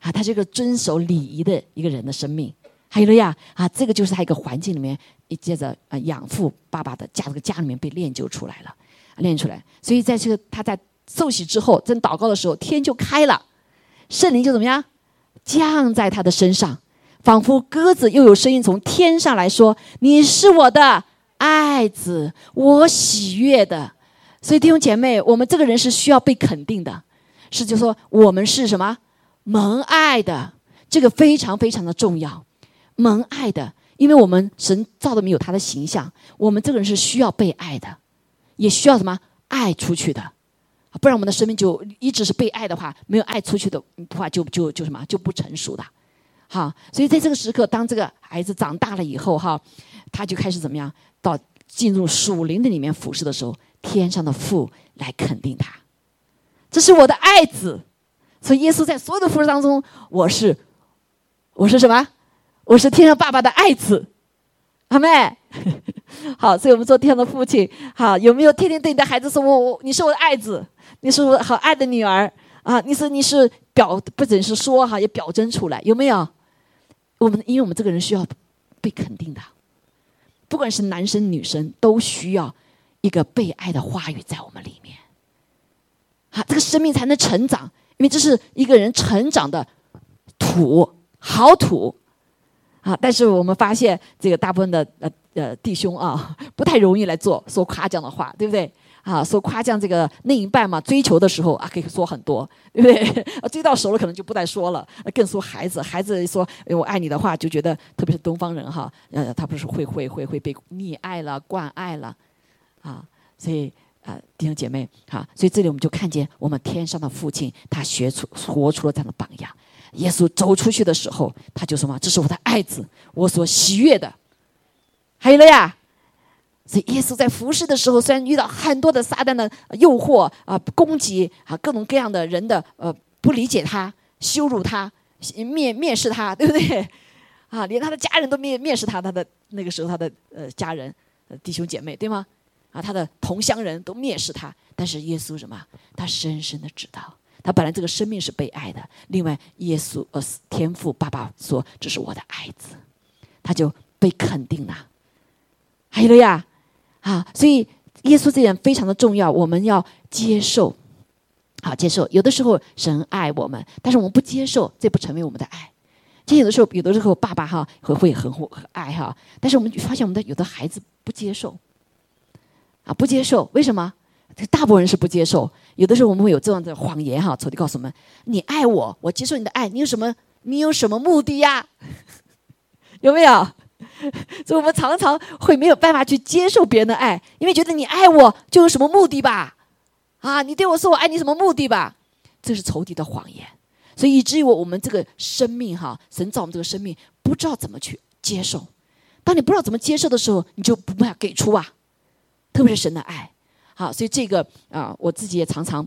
[0.00, 2.52] 啊，他是一个遵守礼仪的一个人的生命。
[2.88, 4.98] 还有了呀，啊，这个就是他一个环境里面，
[5.28, 8.74] 一接着啊养父爸爸的家这个家里面被练就出来了，
[9.16, 9.64] 练出来。
[9.80, 10.78] 所以在这个他在
[11.10, 13.46] 受洗之后，正祷告的时候，天就开了，
[14.08, 14.84] 圣灵就怎么样
[15.44, 16.78] 降在他的身上，
[17.22, 21.04] 仿佛鸽子又有声音从天上来说：“你是我的。”
[21.38, 23.92] 爱子，我喜悦的，
[24.40, 27.02] 所以弟兄姐妹，我们这个人是需要被肯定的，
[27.50, 28.98] 是就说我们是什么？
[29.44, 30.52] 蒙爱的，
[30.88, 32.44] 这个非常非常的重要，
[32.96, 37.96] 蒙爱的，因为我们神造的没有他的形象，我们这个人是需要被爱的，
[38.56, 39.18] 也需要什么？
[39.48, 40.20] 爱出去的，
[41.00, 43.80] 不然我们的生命就一直是被爱的话，没有爱出去的
[44.16, 45.04] 话，就就就什么？
[45.06, 45.84] 就不成熟的，
[46.48, 49.60] 哈，所以在这个时刻，当这个孩子长大了以后，哈，
[50.12, 50.92] 他就开始怎么样？
[51.20, 55.72] 到进入属灵的里面服侍的时候，天上的父来肯定他，
[56.70, 57.80] 这是我的爱子。
[58.40, 60.56] 所以耶稣在所有的服侍当中，我是，
[61.54, 62.06] 我是什么？
[62.64, 64.06] 我是天上爸爸的爱子，
[64.88, 65.36] 阿妹。
[66.38, 70.64] 好，所以我们做天上的父亲，好，有没有天天对你的孩子说：“我我你是我的爱子，
[71.00, 72.30] 你是我好爱的女儿
[72.62, 76.28] 啊！”你是你是表不仅是说哈，也表征出来，有没有？
[77.18, 78.26] 我们因为我们这个人需要
[78.80, 79.40] 被肯定的，
[80.48, 82.54] 不管是男生女生，都需要
[83.00, 84.96] 一个被爱的话语在我们里面。
[86.30, 89.66] 啊，这个生命才能成长，因为这是一个人成长的
[90.38, 90.88] 土，
[91.18, 91.94] 好土
[92.82, 92.96] 啊！
[93.00, 98.70] 但是我们发现，这个大部分的呃呃弟兄啊，不太容易来做说夸奖的话，对不对？
[99.06, 103.24] 啊，说夸奖这个另一半嘛，追求的时候啊，可以说很多， 对不对？
[103.48, 104.84] 追到手了，可能就不再说了。
[105.14, 112.16] 更说孩子，孩子说“我爱你”的话，就觉得特别是东方人哈，呃，他不是会会会会被溺爱了、惯爱了，
[112.82, 113.00] 啊，
[113.38, 113.72] 所以
[114.04, 119.48] 啊，弟兄姐妹，哈，所以这里我们就看见我们天上的父亲，他学出活出了这样的榜样。
[119.92, 122.84] 耶稣走出去的时候，他就说嘛：“这是我的爱子，
[123.14, 124.12] 我所喜悦的。”
[125.16, 125.76] 还有了呀。
[126.66, 129.48] 所以，耶稣在服侍的时候，虽然遇到很多的撒旦的
[129.78, 134.90] 诱惑啊、攻击啊、各种各样的人的呃不理解他、羞辱他、
[135.20, 136.88] 蔑蔑视他， 对不对？
[137.48, 140.92] 啊，连他的家人都蔑蔑视他，他的那个时候他的呃家人、
[141.28, 142.26] 呃弟兄姐妹，对吗？
[142.72, 145.64] 啊，他的同乡人都蔑视他，但是耶稣什么？
[145.94, 147.14] 他深深的知道，
[147.44, 148.82] 他本来这个生命是被爱的。
[149.06, 152.74] 另外，耶稣呃天父爸爸说这是我的爱子，
[153.40, 154.88] 他就被肯定了。
[155.88, 156.44] 还有了呀。
[157.06, 157.64] 啊，所以
[158.02, 160.74] 耶稣这点非常的重要，我们要接受，
[161.62, 162.04] 好接受。
[162.10, 165.70] 有的时候神爱我们，但是我们不接受，这不成为我们的爱。
[166.26, 171.56] 其实有的时候，有的时候爸爸哈会会很很爱哈，但是我们发现我们的有的孩子不接受，
[172.82, 173.92] 啊不接受，为什么？
[174.50, 175.48] 大部分人是不接受。
[175.76, 177.94] 有的时候我们会有这样的谎言哈，仇敌告诉我们：
[178.24, 180.12] 你爱我，我接受你的爱，你有什么？
[180.42, 181.68] 你有什么目的呀？
[183.00, 183.46] 有没有？
[184.46, 189.56] 所以，我们常常会没有办法去接受别人的爱，因为觉得你爱我就有什么目的吧？
[190.20, 191.94] 啊，你对我说我爱你什么目的吧？
[192.40, 193.46] 这是仇敌的谎言。
[193.96, 198.66] 所以，以至于我们这个生命哈，神造我们这个生命，不知道怎么去接受。
[199.24, 201.72] 当你不知道怎么接受的时候，你就不办法给出啊。
[202.52, 203.30] 特别是神的爱，
[203.74, 205.86] 好，所以这个啊，我自己也常常。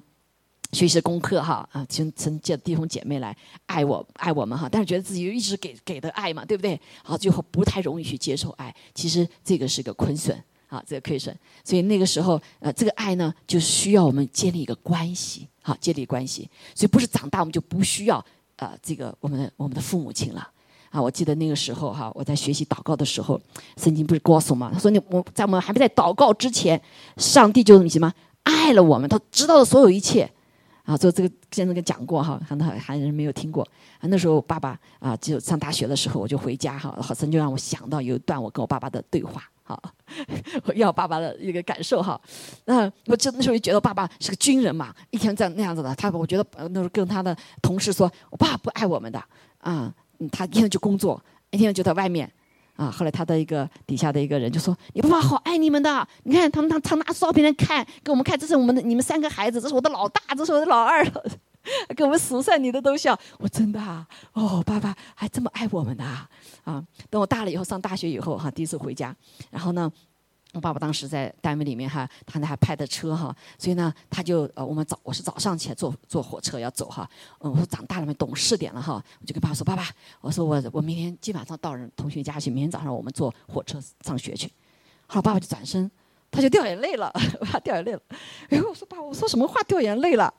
[0.72, 6.80] 学习功课哈啊，请请借弟兄姐妹来爱我爱我们哈，但是觉得自己又一直给给的爱嘛，对不对？
[7.04, 8.74] 好，最后不太容易去接受爱。
[8.94, 11.36] 其实这个是个亏损啊，这个亏损。
[11.64, 16.48] 所以那个时候呃，这个爱呢，就需要我们建立一个关系，好，建立关系。
[16.76, 18.24] 所以不是长大我们就不需要
[18.58, 20.48] 呃这个我们的我们的父母亲了
[20.92, 21.02] 啊。
[21.02, 23.42] 我记得那个时候哈，我在学习祷告的时候，
[23.78, 26.80] 圣经不是告诉嘛，他说你我在我们还没在祷告之前，
[27.18, 28.14] 上帝就什么
[28.44, 30.32] 爱了我们，他知道了所有一切。
[30.90, 33.62] 啊，做这个先生跟讲过哈，很多韩人没有听过。
[34.00, 39.80] 啊，那时候爸爸啊，就上大学的时候，我就回家哈，好像就让我想到有一段我跟我爸爸的对话，哈，
[40.74, 42.20] 要爸爸的一个感受哈。
[42.66, 45.94] 那我就那时候就觉得爸爸是个军人嘛，一天这样那样子的。
[45.94, 49.24] 他我觉得那时候跟他的同事说，我爸不爱我们的
[49.60, 49.94] 啊，
[50.32, 52.28] 他一天就工作，一天就在外面。
[52.80, 52.90] 啊！
[52.90, 61.06] 后来他的一个底下的一个人就说：“你爸爸好爱你们的，你看他们他他拿照片来看，给我们看，这是我们的你们三个孩子，这是我的老大，这是我的老二，
[61.94, 63.20] 给我们数算你的都笑。
[63.40, 66.06] 我真的啊，哦，爸爸还这么爱我们的
[66.64, 66.82] 啊！
[67.10, 69.14] 等我大了以后上大学以后哈，第一次回家，
[69.52, 69.92] 然后呢。”
[70.54, 77.08] 我爸爸当时在单位里面哈，他那还派的车哈，所以呢，他就呃，我们早我是早上起来坐坐火车要走哈，
[77.42, 79.88] 嗯，我说长大了嘛，懂事点了哈，我就跟爸爸说，爸爸，
[80.22, 84.52] 我说我我明天基本上到人同学家去，明天早上我们坐火车上学去。
[85.06, 85.90] 好，爸爸就转身，
[86.32, 87.14] 他就掉眼泪了，
[87.52, 88.02] 他掉眼泪了。
[88.50, 90.34] 哎，我说爸，我说什么话掉眼泪了？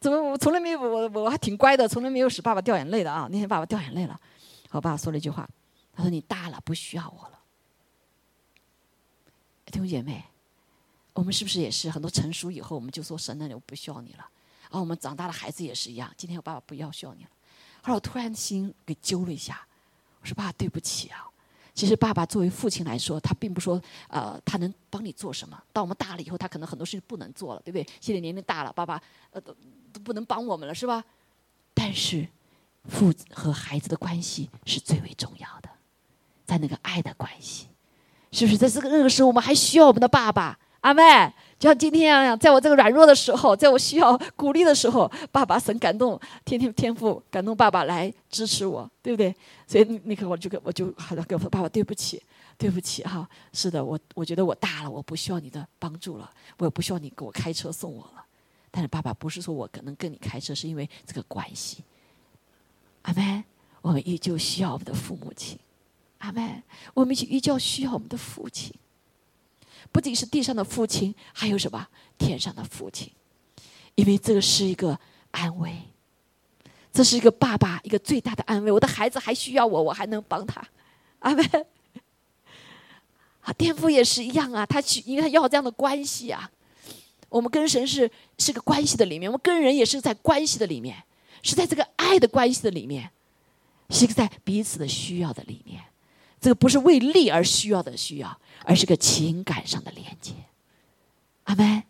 [0.00, 3.28] 怎么我从来没有我我还挺乖的，从来没有使爸爸掉眼泪的啊？
[3.30, 4.18] 那天爸爸掉眼泪了，
[4.70, 5.46] 我爸爸说了一句话，
[5.92, 7.38] 他说你大了，不需要我了。
[9.72, 10.22] 弟兄姐妹，
[11.14, 14.28] 我们是不是也是很多成熟以后，我们就说神，那我不需要你了。
[14.70, 16.12] 啊，我们长大的孩子也是一样。
[16.14, 17.30] 今天我爸爸不要需要你了。
[17.82, 19.66] 后来我突然心给揪了一下，
[20.20, 21.26] 我说爸爸对不起啊。
[21.74, 25.60] 其实爸爸作为父亲来说，他并不说呃他能帮你做什么。
[25.72, 27.86] 到我们大了以后，他可能很多事情不能做了，对不对？
[27.98, 29.56] 现在年龄大了，爸爸呃都
[29.90, 31.02] 都不能帮我们了，是吧？
[31.72, 32.28] 但是
[32.90, 35.70] 父子和孩子的关系是最为重要的，
[36.44, 37.68] 在那个爱的关系。
[38.32, 41.02] 是不是在这个那个时候，我们还需要我们的爸爸阿妹，
[41.60, 49.32] 就像今天一样，在我这个软弱的时候，在我需要鼓励的时候，爸爸神感动，天天天赋感动爸爸来支持我，对不对？
[49.68, 52.20] 所以那刻我就跟我就好像跟我说：“爸爸，对不起，
[52.58, 56.28] 对不起哈。”是的，我我觉得我大了，我不需要你的帮助了，
[56.58, 58.24] 我也不需要你给我开车送我了。
[58.70, 61.84] 但是爸爸不是说我可能跟你开车，是因为这个关系。
[63.02, 63.44] 阿妹，
[63.82, 65.58] 我们依旧需要我们的父母亲。
[66.22, 66.62] 阿妹，
[66.94, 68.72] 我们一起依旧需要我们的父亲。
[69.90, 71.84] 不仅是地上的父亲，还有什么
[72.16, 73.10] 天上的父亲？
[73.96, 74.96] 因为这个是一个
[75.32, 75.76] 安慰，
[76.92, 78.70] 这是一个爸爸一个最大的安慰。
[78.70, 80.64] 我的孩子还需要我，我还能帮他，
[81.18, 81.44] 阿妹。
[83.40, 86.48] 啊，天父也是一样啊，他去，因为他要这样的关系啊。
[87.28, 88.08] 我们跟神是
[88.38, 91.02] 是个关系的里面，我们跟人也是在关系的里面，
[91.42, 93.10] 是在这个爱的关系的里面，
[93.90, 95.82] 是一个在彼此的需要的里面。
[96.42, 98.38] 这个不是为利而需要的需要。
[98.64, 100.32] 而是个情感上的连接，
[101.42, 101.82] 阿妹，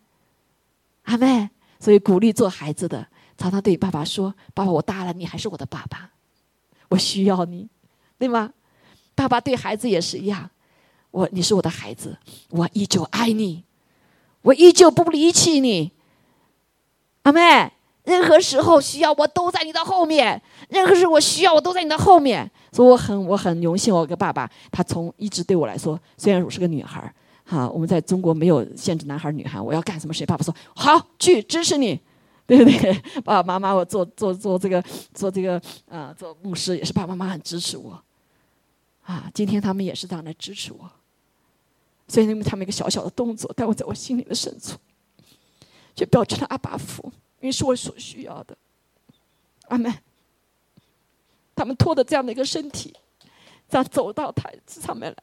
[1.02, 6.12] 阿妹，所以鼓励做孩子的，常常对爸爸说：“爸爸，我大了，你还是我的爸爸，
[6.88, 7.68] 我需要你，
[8.18, 8.54] 对吗？”
[9.14, 10.48] 爸爸对孩子也是一样，
[11.10, 12.16] 我你是我的孩子，
[12.48, 13.64] 我依旧爱你，
[14.40, 15.92] 我依旧不离弃你，
[17.24, 17.72] 阿妹。
[18.04, 20.42] 任何时候需要我都在你的后面，
[20.72, 27.14] 任何事我需要我都在你的后面，所以我很我很荣幸，我个爸爸，他从一直对我来说，虽然我是个女孩儿，
[27.44, 32.00] 哈，我们在中国没有限制男孩女孩，我要干什么谁爸爸说好去支持你，
[32.46, 32.92] 对不对？
[33.22, 38.02] 爸爸妈妈我做做做这个做这个啊做牧师也是爸爸妈妈很支持我，
[39.02, 40.90] 啊，今天他们也是这样来支持我，
[42.08, 44.78] 所以因为他们一个小小的动作，但我在我心里的深处，
[45.94, 47.12] 就表证了阿爸父。
[47.40, 48.56] 因为是我所需要的，
[49.66, 49.92] 阿门。
[51.54, 52.92] 他们拖着这样的一个身体，
[53.68, 55.22] 这样走到台子上面来。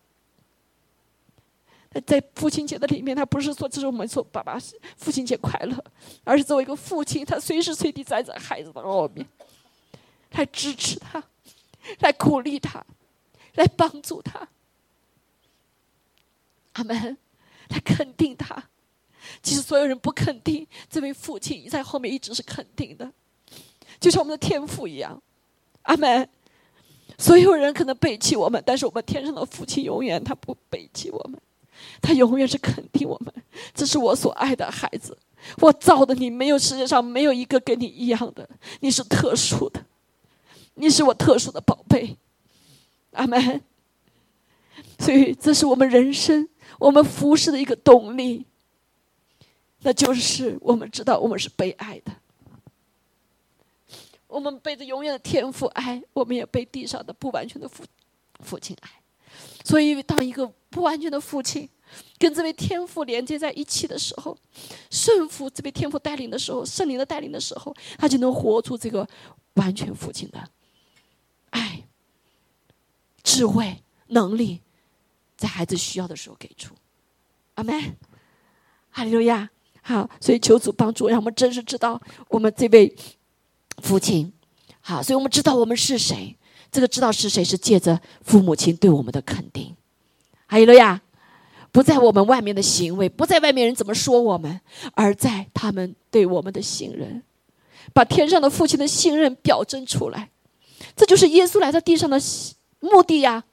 [2.06, 4.60] 在父亲节的里面，他不是说这是我们说爸爸
[4.96, 5.84] 父亲节快乐，
[6.24, 9.26] 而是作为一个父亲，他随时随地站在孩子的后面，
[10.34, 11.24] 来支持他，
[12.02, 12.86] 来鼓励他，
[13.56, 14.48] 来帮助他，
[16.74, 17.18] 阿门，
[17.70, 18.64] 来肯定他。
[19.42, 23.12] 其实所有人不肯定这位父亲在后面一直是肯定的，
[24.00, 25.20] 就像我们的天父一样，
[25.90, 26.30] 阿门。
[27.18, 31.38] 所有人可能背弃我们，但是我们天上的父亲永远他不背弃我们，
[32.00, 33.34] 他永远是肯定我们。
[33.74, 35.18] 这是我所爱的孩子，
[35.58, 38.48] 我造的你没有世界上没有一个跟你一样的，
[38.80, 39.84] 你是特殊的，
[40.76, 42.16] 你是我特殊的宝贝，
[43.12, 43.62] 阿门。
[45.00, 48.46] 所以这是我们人生我们服侍的一个动力。
[49.82, 52.12] 那就是我们知道我们是被爱的，
[54.30, 57.84] 我们被着永远的天赋爱，我们也被地上的不完全的父
[58.42, 58.90] 父亲爱。
[59.66, 61.68] 所以，当一个不完全的父亲
[62.18, 64.38] 跟这位天赋连接在一起的时候，
[64.92, 69.08] 顺服这位天赋带领的时候，圣灵的带领的时候，他就能活出这个
[69.56, 70.48] 完全父亲的
[71.50, 71.84] 爱、
[73.24, 74.62] 智慧、能力，
[75.36, 76.76] 在孩子需要的时候给出。
[77.56, 77.98] 阿门，
[78.92, 79.50] 哈利路亚。
[79.82, 82.96] 好，所以求主帮助，让我们真实知道我们这位
[83.80, 84.32] 父亲。
[84.82, 86.36] 好，所以我们知道我们是谁。
[86.72, 89.76] 这个知道是谁，是借着父母亲对我们的肯定。
[90.46, 91.02] 还有了呀，
[91.72, 94.62] 不在我们外面的行为，不在外面人怎么说我们，
[94.94, 97.24] 而在他们对我们的信任，
[97.94, 100.30] 把天上的父亲的信任表征出来。
[100.96, 102.20] 这就是耶稣来到地上的
[102.80, 103.44] 目的呀，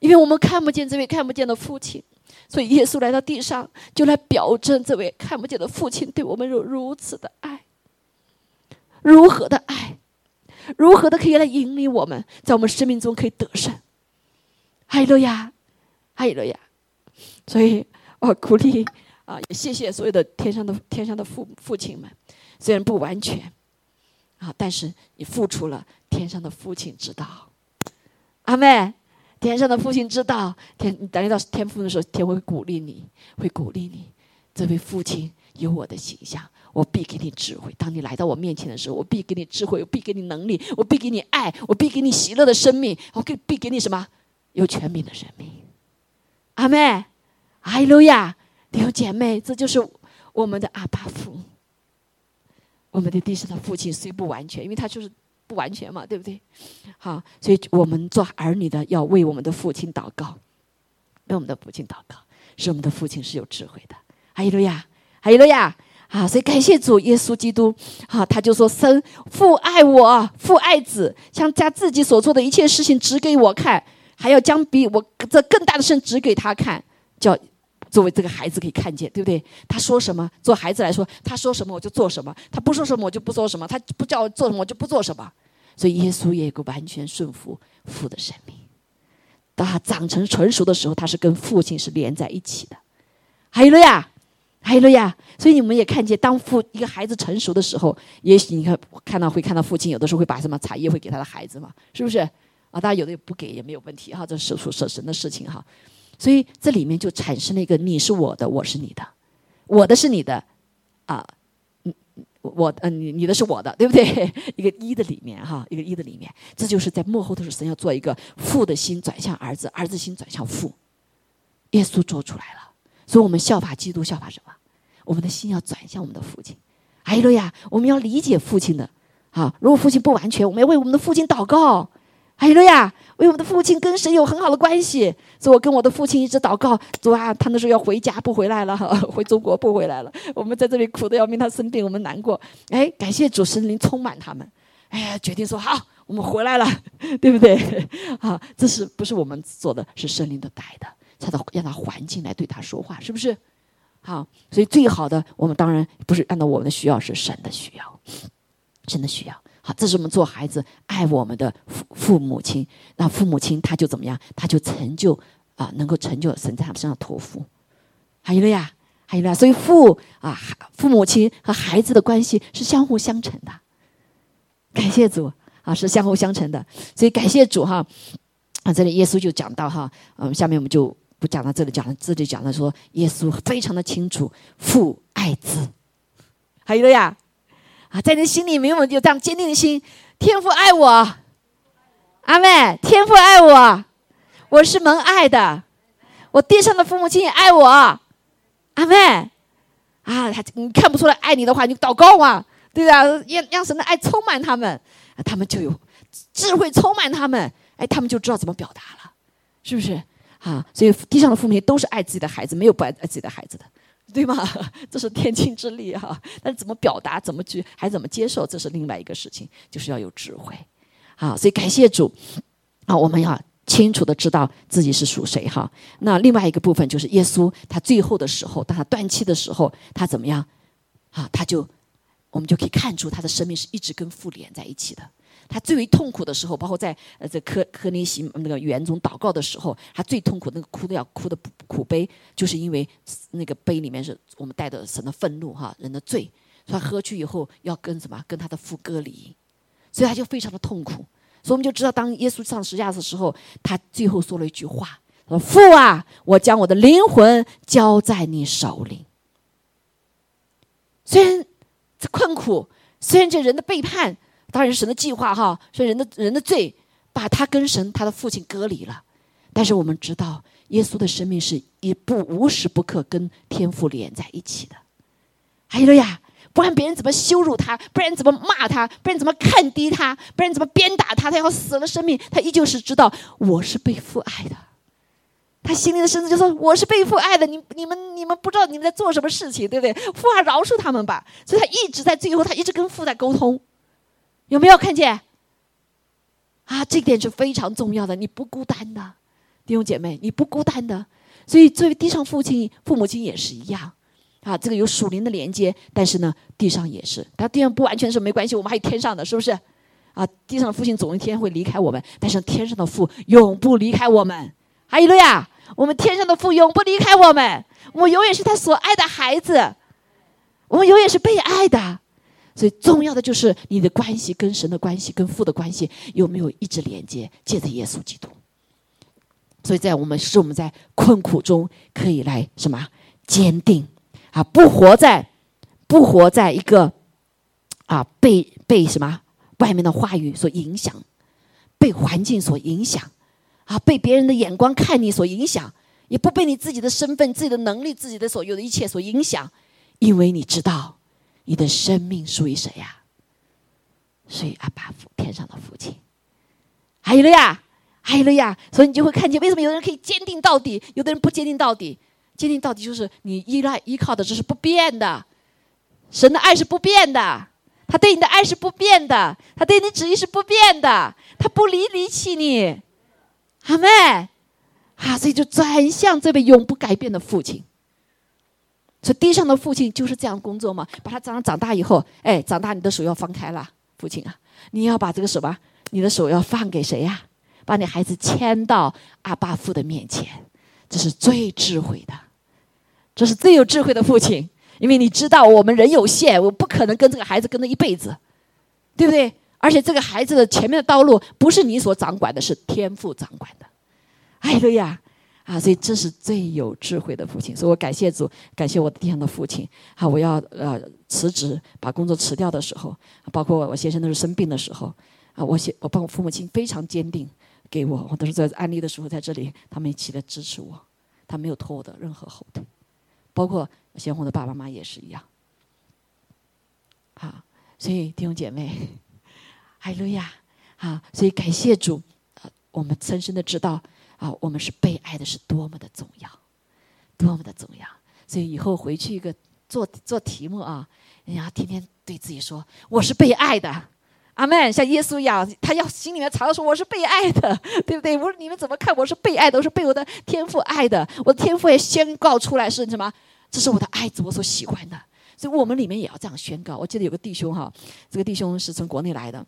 [0.00, 2.02] 因为我们看不见这位看不见的父亲。
[2.48, 7.60] 所以，耶稣来到地上，就来表征这位看不见的父亲对我们有如此的爱，
[9.02, 9.98] 如何的爱，
[10.76, 13.74] 如何的可以来引领我们，在我们生命中可以得胜。
[14.86, 15.52] 哈利路亚，
[16.14, 16.58] 哈利路亚。
[17.46, 17.86] 所以，
[18.18, 18.84] 我鼓励
[19.24, 22.10] 啊，也谢谢所有的天上的天上的父父亲们，
[22.58, 23.52] 虽然不完全
[24.38, 27.50] 啊，但是你付出了，天上的父亲知道。
[28.42, 28.94] 阿妹。
[29.40, 34.10] 天上的父亲知道，天你到天父的时候，天会鼓励你，会鼓励你。
[34.52, 36.42] 这位父亲有我的形象，
[36.78, 37.74] 我必给你智慧。
[37.76, 44.06] 当你来到我面前的时候，我必给你智慧，我必给你能力，我必给你爱，我必给你喜乐的生命，我给必给你什么？
[44.52, 45.50] 有权柄的生命。
[46.54, 47.04] 阿妹，
[47.62, 48.36] 阿路亚，
[48.70, 49.80] 弟兄姐妹，这就是
[50.32, 51.36] 我们的阿爸父。
[52.90, 55.10] 我们的地上的父亲虽不完全，因为他就是。
[55.48, 56.38] 不完全嘛，对不对？
[56.98, 60.36] 好，所以我们做儿女的要为我们的父亲祷告，
[61.24, 62.18] 为我们的父亲祷告，
[62.58, 63.96] 使我们的父亲是有智慧的。
[64.34, 64.84] 哈利路亚，
[65.22, 65.74] 哈利路亚！
[66.08, 67.74] 啊，所以感谢主耶稣基督。
[68.08, 73.82] 啊，他就说：“生父爱我，父爱子，将将自己所做的一切事情指给我看，
[74.16, 76.82] 还要将比我这更大的事指给他看，
[77.20, 77.36] 叫
[77.90, 79.42] 作为这个孩子可以看见，对不对？
[79.68, 85.30] 他说什么，做孩子来说，他说什么我就做什么，他不说什么我就不说什么，他不叫我做什么我就不做什么。
[85.76, 88.56] 所以耶稣也有个完全顺服父的生命。
[89.54, 92.76] 当他长成成熟的时候，他是跟父亲是连在一起的。
[93.50, 94.08] 还有了呀，
[94.60, 95.16] 还有了呀。
[95.38, 102.18] 所以你们也看见，当父一个孩子成熟的时候，也许你看看到会看到父亲有的时候会把什么茶叶会给他的孩子嘛，是不是？
[102.70, 105.64] 啊，当然有的也不给也没有问题哈，这是属神的事情哈。
[106.18, 109.08] 所以这里面就产生了一个你是我的，我是你的，
[109.66, 110.44] 我的是你的，
[111.06, 111.26] 啊，
[111.84, 111.94] 嗯，
[112.42, 114.30] 我嗯，你你的是我的，对不对？
[114.56, 120.70] 一个一的里面哈，一个一的里面，这就是在幕后都是神要做一个父的心转向儿子，儿子心转向父，
[121.70, 122.67] 耶稣做出来了。
[123.08, 124.52] 所以我们效法基督，效法什么？
[125.06, 126.54] 我们的心要转向我们的父亲。
[127.04, 128.88] 哎呀呀，我们要理解父亲的
[129.30, 129.50] 啊。
[129.60, 131.88] 如果父亲不完全，我们要为我们的父亲祷告。
[132.36, 135.12] 哎呀呀，为我们的父亲跟神有很好的关系。
[135.40, 138.76] 所以我跟我的父亲一直祷告，主啊，他那时候要回家不回来了，
[139.10, 140.12] 回中国不回来了。
[140.34, 142.38] 我们在这里苦的要命，他生病，我们难过。
[142.68, 144.46] 哎，感谢主神灵充满他们。
[144.90, 146.66] 哎呀，决定说好，我们回来了，
[147.22, 147.56] 对不对？
[148.20, 149.84] 啊，这是不是我们做的？
[149.96, 150.86] 是神灵的带的。
[151.18, 153.36] 才到让他环境来对他说话，是不是？
[154.00, 158.00] 好，所以最好的，我们当然不是按照我们的需要，是神的需要，
[158.86, 159.34] 神的需要。
[159.60, 162.66] 好，这是我们做孩子爱我们的父父母亲，
[162.96, 164.16] 那父母亲他就怎么样？
[164.36, 165.18] 他就成就
[165.56, 167.44] 啊，能够成就神在他们身上托付。
[168.22, 168.70] 还有了呀，
[169.04, 170.38] 还有了，所以父啊，
[170.74, 173.52] 父母亲和孩子的关系是相互相成的。
[174.72, 175.30] 感谢主
[175.62, 176.64] 啊，是相互相成的。
[176.94, 177.84] 所以感谢主哈
[178.62, 180.96] 啊，这里耶稣就讲到哈，嗯，下面我们就。
[181.18, 185.68] 不讲到这里，讲到这里讲到说，耶稣非常的清楚父爱子，
[186.64, 187.16] 还有了呀，
[187.88, 189.82] 啊，在你心里没有有这样坚定的心，
[190.18, 191.16] 天父爱我，
[192.22, 193.84] 阿妹，天父爱我，
[194.48, 195.64] 我是蒙爱的，
[196.30, 199.30] 我地上的父母亲也爱我，阿妹，
[200.04, 203.02] 啊，他你看不出来爱你的话，你祷告啊，对吧？
[203.02, 204.80] 让让神的爱充满他们，
[205.24, 205.74] 他们就有
[206.32, 209.12] 智慧充满他们，哎，他们就知道怎么表达了，
[209.64, 210.00] 是不是？
[210.48, 213.64] 啊，所以地上的父母都是爱自己的孩子，没有不爱爱自己的孩子的，
[214.14, 214.48] 对吗？
[214.90, 216.18] 这是天经之理哈。
[216.42, 220.56] 但是怎么表达，怎么去，还怎么接受，这是另外一个事情，就是要有智慧。
[221.16, 222.10] 好，所以感谢主
[222.86, 225.70] 啊，我们要清楚的知道自己是属谁哈。
[225.98, 230.42] 那另外一个部分就是耶稣，他最后的时候，当他断气的时候，他怎么样？
[231.10, 231.68] 啊，他就
[232.30, 235.02] 我们就可以看出他的生命是一直跟父连在一起的。
[235.48, 241.34] 他最为痛苦的时候，包括在呃这科科尼西那个园中祷告的时候，他最痛苦那个哭的要哭的
[241.66, 242.86] 苦悲，就是因为
[243.30, 246.30] 那个杯里面是我们带的神的愤怒哈，人的罪，
[246.66, 249.34] 他喝去以后要跟什么跟他的父割离，
[249.90, 251.06] 所以他就非常的痛苦。
[251.42, 259.06] 所以我们就知道，当耶稣上十字架的时候，他最后说了一句话：“说父啊，我将我的灵魂交在你手里。”
[261.06, 261.46] 虽然
[261.98, 262.68] 这困苦，
[263.00, 264.18] 虽然这人的背叛。
[264.50, 266.74] 当然是神的计划哈，所以人的人的罪
[267.12, 269.02] 把他跟神他的父亲隔离了。
[269.52, 274.76] 但是我们知道，耶稣的生命是一不无时不刻跟天父连在一起的。
[275.66, 276.20] 还有呀，
[276.52, 284.56] 不然别人怎么羞辱他，不然怎么骂他，不然怎么看低他，不然怎么鞭打他，他要死了生命，他依旧是知道我是被父爱的。
[285.62, 289.92] 他心里的深处就说：“我是被父爱的，你你们你们不知道你们在做什么事情，对不对？
[290.14, 293.60] 父啊，饶恕他们吧。”所以他一直在最后，他一直跟父在沟通。
[294.48, 295.20] 有没有看见？
[296.64, 298.14] 啊，这点是非常重要的。
[298.14, 299.12] 你不孤单的，
[299.64, 301.06] 弟兄姐妹，你不孤单的。
[301.46, 303.90] 所以，作为地上父亲、父母亲也是一样。
[304.42, 307.26] 啊，这个有属灵的连接，但是呢，地上也是。
[307.36, 309.50] 他地上不完全是没关系，我们还有天上的，是不是？
[310.14, 314.52] 啊，地上的父亲总有一天会离开我们，但是天上的父永不离开我们。
[314.86, 319.74] 还有了呀，我们天上的父永不离开我们，我们永远是他所爱的孩子，
[320.68, 322.00] 我们永远是被爱的。
[322.58, 327.30] 所以重要的就是你的关系跟神的关系跟父的关系有没有一直连接？
[327.44, 328.28] 借着耶稣基督。
[329.62, 332.88] 所以在我们是我们在困苦中可以来什么
[333.28, 333.86] 坚定
[334.32, 334.42] 啊？
[334.42, 335.30] 不活在
[335.86, 336.92] 不活在一个
[337.86, 339.20] 啊被被什么
[339.58, 340.92] 外面的话语所影响，
[341.78, 343.00] 被环境所影响
[343.66, 345.72] 啊，被别人的眼光看你所影响，
[346.08, 349.48] 也不被你自己的身份、自己的能力、自己的所有的一切所影响，
[350.00, 350.97] 因为你知道。
[351.48, 352.94] 你的生命属于谁呀？
[354.28, 355.96] 属于阿爸父天上的父亲。
[357.00, 357.62] 还有了呀，
[358.02, 361.98] 还有了呀，所以你就会看见为什么有的人可以坚定到底，有的人不坚定到底。
[362.36, 365.24] 坚定到底就是你依赖依靠的这是不变的，
[366.10, 367.48] 神的爱是不变的，
[367.86, 372.78] 他对你的爱是不变的，他对你旨意是不变的，他不离离弃你，
[373.68, 373.88] 阿妹
[374.96, 377.64] 啊，所以就转向这位永不改变的父亲。
[379.02, 383.68] 所以地上的父亲就是这样工作嘛，把他长长大以后，哎，长大你的手要放开了，
[383.98, 384.34] 父亲啊，
[384.72, 385.58] 你要把这个手吧，
[385.90, 387.22] 你的手要放给谁呀？
[387.64, 388.92] 把你孩子牵到
[389.22, 390.26] 阿爸父的面前，
[390.88, 392.14] 这是最智慧的，
[393.14, 398.16] 这是最有智慧的父亲，因为你知道我们人有限，我不可能跟这个孩子跟着一辈子，
[398.96, 399.32] 对不对？
[399.58, 403.66] 而且这个孩子的前面的道路不是你所掌管的，是天父掌管的。
[404.38, 404.98] 哎对呀，
[405.48, 407.56] 啊，所以这是最有智慧的父亲。
[407.56, 409.66] 所以我感谢主，感谢我的地上的父亲。
[409.96, 410.78] 好，我要呃
[411.08, 412.94] 辞职，把工作辞掉的时候，
[413.32, 414.92] 包括我先生都是生病的时候，
[415.32, 417.26] 啊，我先我帮我父母亲非常坚定。
[417.70, 420.78] 给我，我都是在安利的时候在这里，他们一起来支持我，
[421.26, 422.62] 他没有拖我的任何后腿，
[423.34, 425.22] 包括贤红的爸爸妈妈也是一样。
[427.12, 427.42] 好，
[427.78, 428.74] 所以弟兄姐妹，
[429.76, 430.30] 海路亚，
[430.78, 432.00] 啊，所以感谢主，
[432.40, 433.82] 啊，我们深深的知道，
[434.18, 436.28] 啊，我们是被爱的，是多么的重要，
[437.16, 437.86] 多么的重要。
[438.26, 439.34] 所以以后回去一个
[439.68, 440.86] 做做题目啊，
[441.24, 443.82] 你要天天对自己说，我是被爱的。
[444.34, 448.16] 阿门，像耶稣一样，他要心里面常说我是被爱的，对不对？
[448.16, 449.58] 我说你们怎么看我是被爱的？
[449.58, 453.12] 我是被我的天赋爱的，我的天赋也宣告出来是什么？
[453.50, 454.96] 这是我的爱子，我所喜欢的。
[455.36, 456.76] 所以我们里面也要这样宣告。
[456.76, 457.72] 我记得有个弟兄哈，
[458.10, 459.44] 这个弟兄是从国内来的，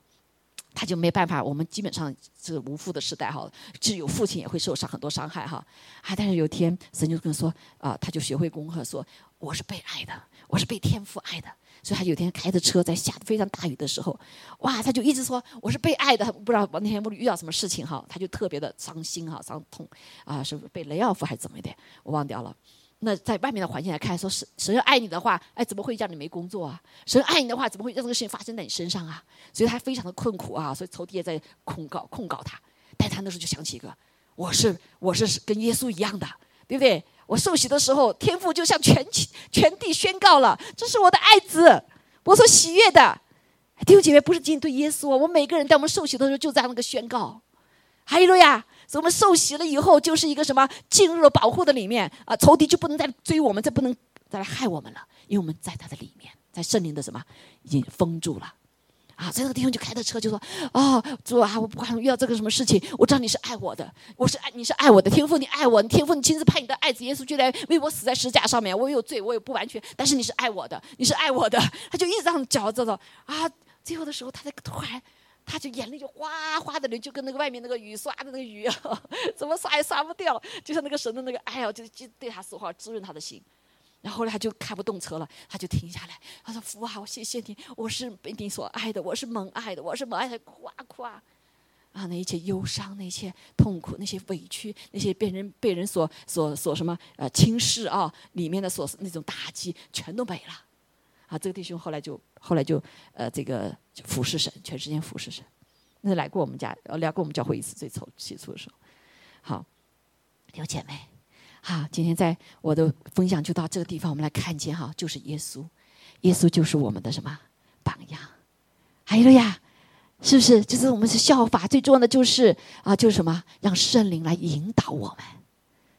[0.75, 1.43] 他就没办法。
[1.43, 3.51] 我们基本上是无父的时代哈，
[3.81, 5.64] 只有父亲也会受伤很多伤害哈。
[6.03, 9.07] 啊，但是有天神就跟说啊，他就学会功课，说
[9.39, 10.12] 我是被爱的，
[10.49, 11.49] 我是被天父爱的。
[11.83, 14.18] 所以他有天开着车在下非常大雨的时候，
[14.59, 19.89] 哇，他就一直说我是被爱的，不知道那天遇到什么事情哈，他就特别的伤心哈，伤痛
[20.25, 22.55] 啊，是被雷奥夫还是怎么的，我忘掉了。
[23.03, 26.80] 那在外面的环境来看，说是神神爱你的话，哎，怎么会让你没工作啊？
[27.07, 29.22] 神爱你的话，怎么会让这个事情发生在你身上啊？
[29.53, 32.61] 所以他非常的困苦啊，所以仇敌也在控告控告他。
[32.98, 33.90] 但他那时候就想起一个，
[34.36, 36.26] 我是我是跟耶稣一样的，
[36.68, 37.03] 对不对？
[37.26, 39.07] 我受洗的时候，天父就向全
[39.51, 41.82] 全地宣告了：“这是我的爱子，
[42.24, 43.18] 我所喜悦的。”
[43.86, 47.40] 弟兄姐妹，不是仅仅对耶稣，我们每个人在我们受洗的时候就这样那个宣告。
[48.05, 48.64] 哈利路亚！
[48.91, 53.95] 所以我们受洗了以后，就是一个什么进入了保护的里面啊，仇敌就不能再追我们，再不能
[54.28, 57.22] 再来害我们了，因为我们在他的里面，在圣灵的什么
[57.62, 58.53] 已经封住了。
[59.14, 60.41] 啊，在那个地方就开着车就说
[60.72, 71.61] ：“啊，主啊，我不管遇到这个什么事情，我知道你是爱我的，我是爱你是爱我的天父，你爱我，你天父你亲自派你的爱子耶稣就来为我死在石架上面，我有罪，我也不完全，但是你是爱我的，你是爱我的。”
[71.93, 73.49] 他就一直这样讲着啊，
[73.84, 75.01] 最后的时候，他在突然，
[75.51, 79.03] 他就眼泪就哗哗的流，就跟那个外面那个雨刷的那个雨啊，
[79.36, 83.42] 怎么刷也刷不掉，就像那个神的那个爱啊，就就对他说话，滋润他的心。
[84.01, 86.18] 然后呢，他就开不动车了，他就停下来。
[86.42, 91.22] 他说：“父啊，我谢谢你，我是被你所爱的，我是蒙爱的，我是蒙爱的。”哭啊哭啊！
[91.92, 100.70] 啊，那一切忧伤，那些痛苦，那些委屈，那些被人被人所所所什么呃轻视啊，里面的所那种打击，全都没了。
[101.31, 103.74] 啊，这个弟兄后来就后来就呃这个
[104.05, 105.45] 服侍神，全时间服侍神。
[106.01, 108.74] 那来过我们家，来过我们教会一次，最初起初的时候。
[109.41, 109.64] 好，
[110.55, 110.99] 有姐妹。
[111.62, 115.64] 好，今天在我的分享就到这个地方，我们来看见哈，就是耶稣，
[116.22, 117.39] 耶稣就是我们的什么
[117.85, 118.20] 榜样？
[119.05, 119.57] 还有呀，
[120.20, 120.64] 是不是？
[120.64, 123.45] 就是我们是效法，最重要的就是啊，就是什么？
[123.61, 125.18] 让圣灵来引导我们。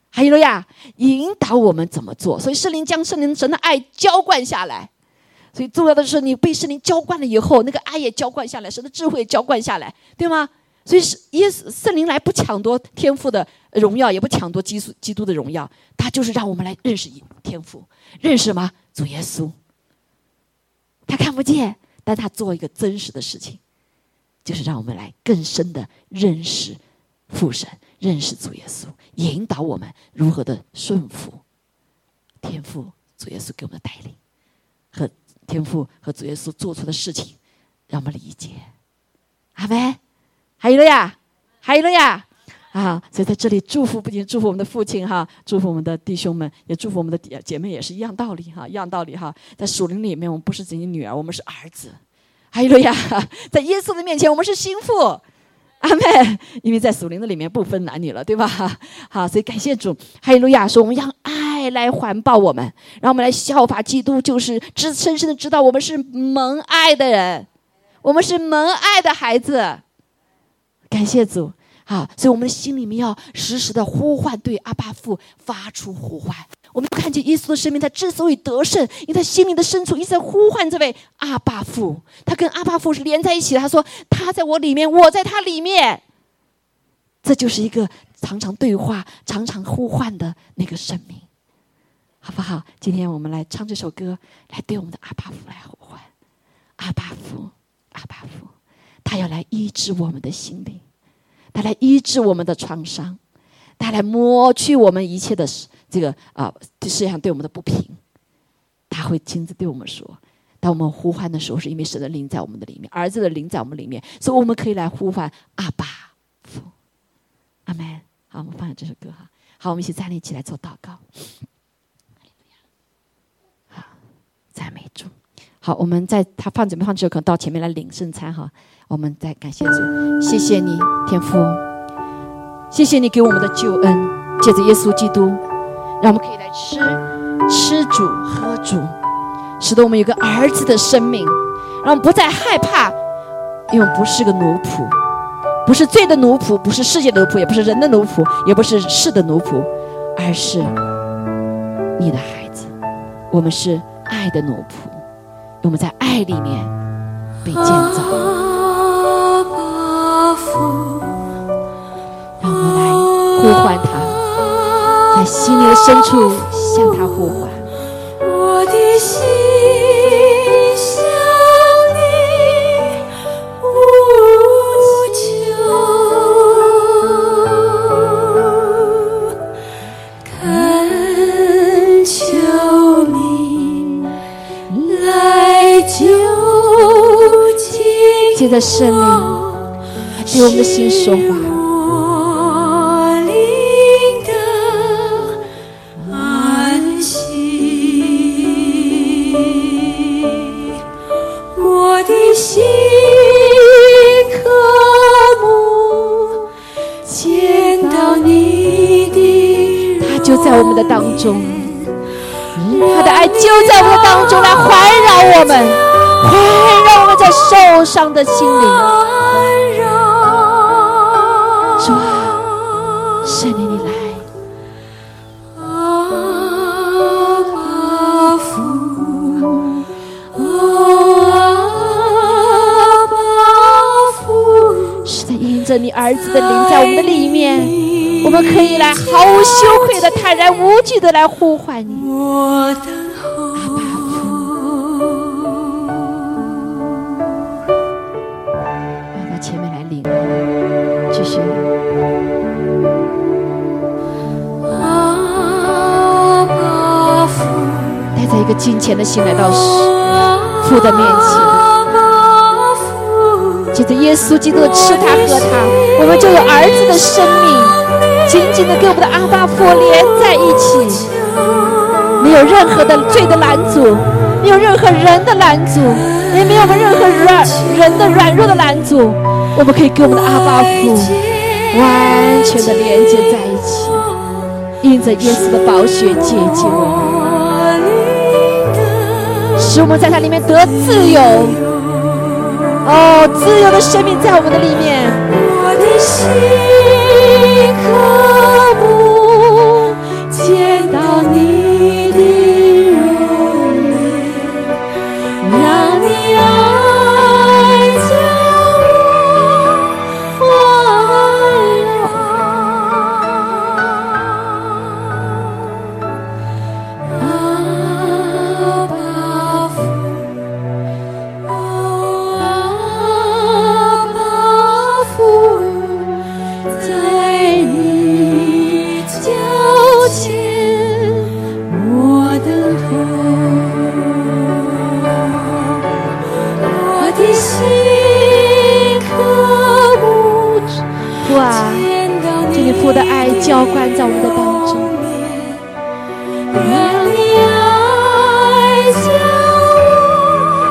[0.10, 0.68] 还有呀，
[0.98, 2.38] 引导我们怎么做？
[2.38, 4.90] 所以圣灵将圣灵神的爱浇灌下来。
[5.54, 10.48] 所以重要的是，你被圣灵浇灌了以后，那个爱也浇灌下来，神的智慧浇灌下来，对吗？
[10.84, 17.08] 所以是耶稣圣灵来不抢夺天赋的荣耀，也不抢夺基督基督的荣耀，他就是让我们来认识
[17.44, 17.84] 天赋，
[18.20, 19.52] 认识什么主耶稣。
[21.06, 23.60] 他看不见，但他做一个真实的事情，
[24.44, 26.76] 就是让我们来更深的认识
[27.30, 28.86] 父神，认识主耶稣，
[29.16, 31.32] 引导我们如何的顺服
[32.42, 34.16] 天赋主耶稣给我们的带领，
[34.92, 35.08] 和
[35.52, 37.36] 天赋和主耶稣做出的事情，
[37.88, 38.52] 让我们理解。
[39.56, 39.96] 阿门。
[40.56, 41.18] 还有了呀，
[41.60, 42.24] 还有了呀，
[42.72, 43.02] 啊！
[43.12, 49.34] 所以在这里祝福，不仅祝福我们的父亲哈，祝福我们的弟兄们，也祝福我们的姐姐妹，也是一样道理哈，一样道理哈。
[49.58, 51.92] 在属灵里面，我们不是仅仅女儿，我们是儿子。
[52.52, 52.96] 还有了呀，
[53.52, 55.20] 在耶稣的面前，我们是心腹。
[55.80, 58.48] 阿妹，因为在属灵的里面不分男女了，对吧？
[59.10, 59.98] 好，所以感谢主。
[60.22, 67.48] 还有路亚说，我们要爱来环抱我们，让我们来效法基督，就是知深深的知道我们是蒙爱的人，
[68.02, 69.80] 我们是蒙爱的孩子。
[70.90, 71.52] 感谢主，
[71.86, 76.36] 好，所以我们的心里面要时时的呼唤，对阿爸父发出呼唤。
[76.74, 82.02] 我们看见耶稣的生命，他之所以得胜，因为他心灵的深处一直在呼唤这位阿爸父。
[82.26, 83.60] 他跟阿爸父是连在一起的。
[83.60, 86.02] 他说：“他在我里面，我在他里面。”
[87.22, 87.88] 这就是一个
[88.22, 91.18] 常常对话、常常呼唤的那个生命。
[92.24, 92.64] 好不好？
[92.80, 94.18] 今天我们来唱这首歌，
[94.50, 96.00] 来对我们的阿巴夫来呼唤。
[96.76, 97.50] 阿巴夫，
[97.94, 98.48] 阿巴夫，
[99.04, 100.80] 他要来医治我们的心灵，
[101.52, 103.18] 他来医治我们的创伤，
[103.80, 105.48] 他来抹去我们一切的
[105.90, 106.54] 这个啊
[106.84, 107.84] 世界上对我们的不平。
[108.88, 110.18] 他会亲自对我们说：，
[110.60, 115.86] 当我们呼唤的时候，是因为神的灵在我们的里面，儿子的灵在我们里面，所以我们可以来呼唤阿巴
[116.44, 116.62] 夫。
[117.64, 118.02] 阿门。
[118.28, 119.28] 好，我们放下这首歌哈。
[119.58, 121.00] 好，我们一起站立起来做祷告。
[124.54, 125.06] 赞美主。
[125.60, 128.50] 好，我们在他放准备放之后，可能到前面来领圣餐哈。
[128.88, 130.78] 我们再感谢主，谢谢你
[131.08, 131.38] 天父，
[132.70, 134.10] 谢谢你给我们的救恩，
[134.42, 135.32] 借着耶稣基督，
[136.02, 136.80] 让我们可以来吃
[137.50, 138.82] 吃主喝主，
[139.60, 141.26] 使得我们有个儿子的生命，
[141.86, 142.90] 让我们不再害怕，
[143.72, 144.88] 因为我们不是个奴仆。
[145.68, 149.64] 不是罪的奴仆，不是世界的奴仆，也不是人的奴仆，也不是世的奴仆，
[150.18, 150.58] 而是
[152.00, 152.66] 你的孩子。
[153.32, 153.80] 我们是
[154.12, 154.74] 爱的奴仆，
[155.64, 156.66] 我们在爱里面
[157.46, 158.02] 被建造。
[162.42, 162.92] 让我们来
[163.42, 163.88] 呼唤他，
[165.16, 167.50] 在心灵深处向他呼唤。
[188.52, 188.98] 借着圣灵
[190.26, 191.22] 对我们的心说话。
[201.56, 202.62] 我的心
[204.34, 204.50] 渴
[205.42, 205.46] 慕
[207.06, 211.42] 见到你的，他就在我们的当中，
[212.98, 214.68] 他的爱就在我们的当中来环
[215.06, 215.81] 绕我们。
[216.22, 216.32] 快
[216.86, 218.62] 让我们在受伤的心灵，
[221.86, 222.04] 主啊，
[223.26, 223.92] 圣灵你来。
[235.04, 237.60] 是的，印着你儿子的灵在我们的里面，
[238.24, 242.00] 我们可以来毫无羞愧的、坦然无惧的来呼唤你。
[258.56, 259.50] 金钱的心来到
[260.64, 261.40] 父的面前，
[263.74, 265.46] 借着耶稣基督吃他喝他，
[266.00, 267.48] 我们就有儿子的生命，
[268.28, 271.08] 紧紧的跟我们的阿爸父连在一起，
[272.22, 273.96] 没有任何的罪的拦阻，
[274.44, 275.80] 没有任何人的拦阻，
[276.36, 277.46] 也没有我们任何软
[277.78, 279.14] 人的软弱的拦阻，
[279.58, 280.94] 我们可以跟我们的阿爸父
[281.80, 283.90] 完全的连接在一起，
[284.82, 287.21] 因着耶稣的宝血洁净我们。
[289.74, 291.22] 使我们在它里面得自由，
[292.86, 295.08] 哦，自由的生命在我们的里面。
[295.64, 296.28] 我的心
[343.52, 344.80] 浇灌在我们的当中，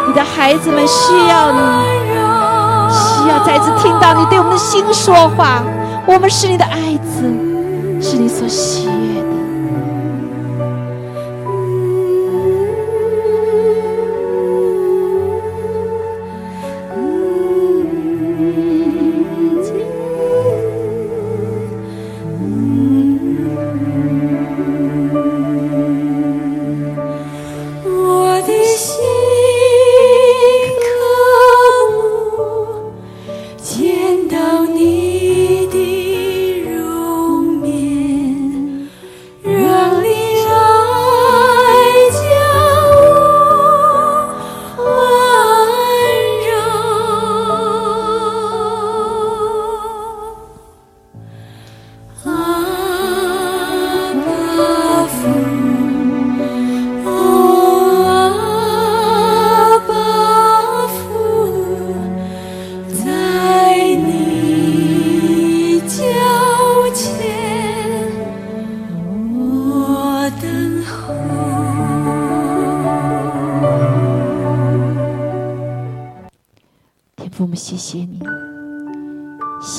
[0.06, 1.58] 你的孩子们需要你，
[2.88, 5.62] 需要再次听到你对我们的心说话。
[6.06, 7.30] 我们是你的爱子，
[8.00, 8.79] 是你所喜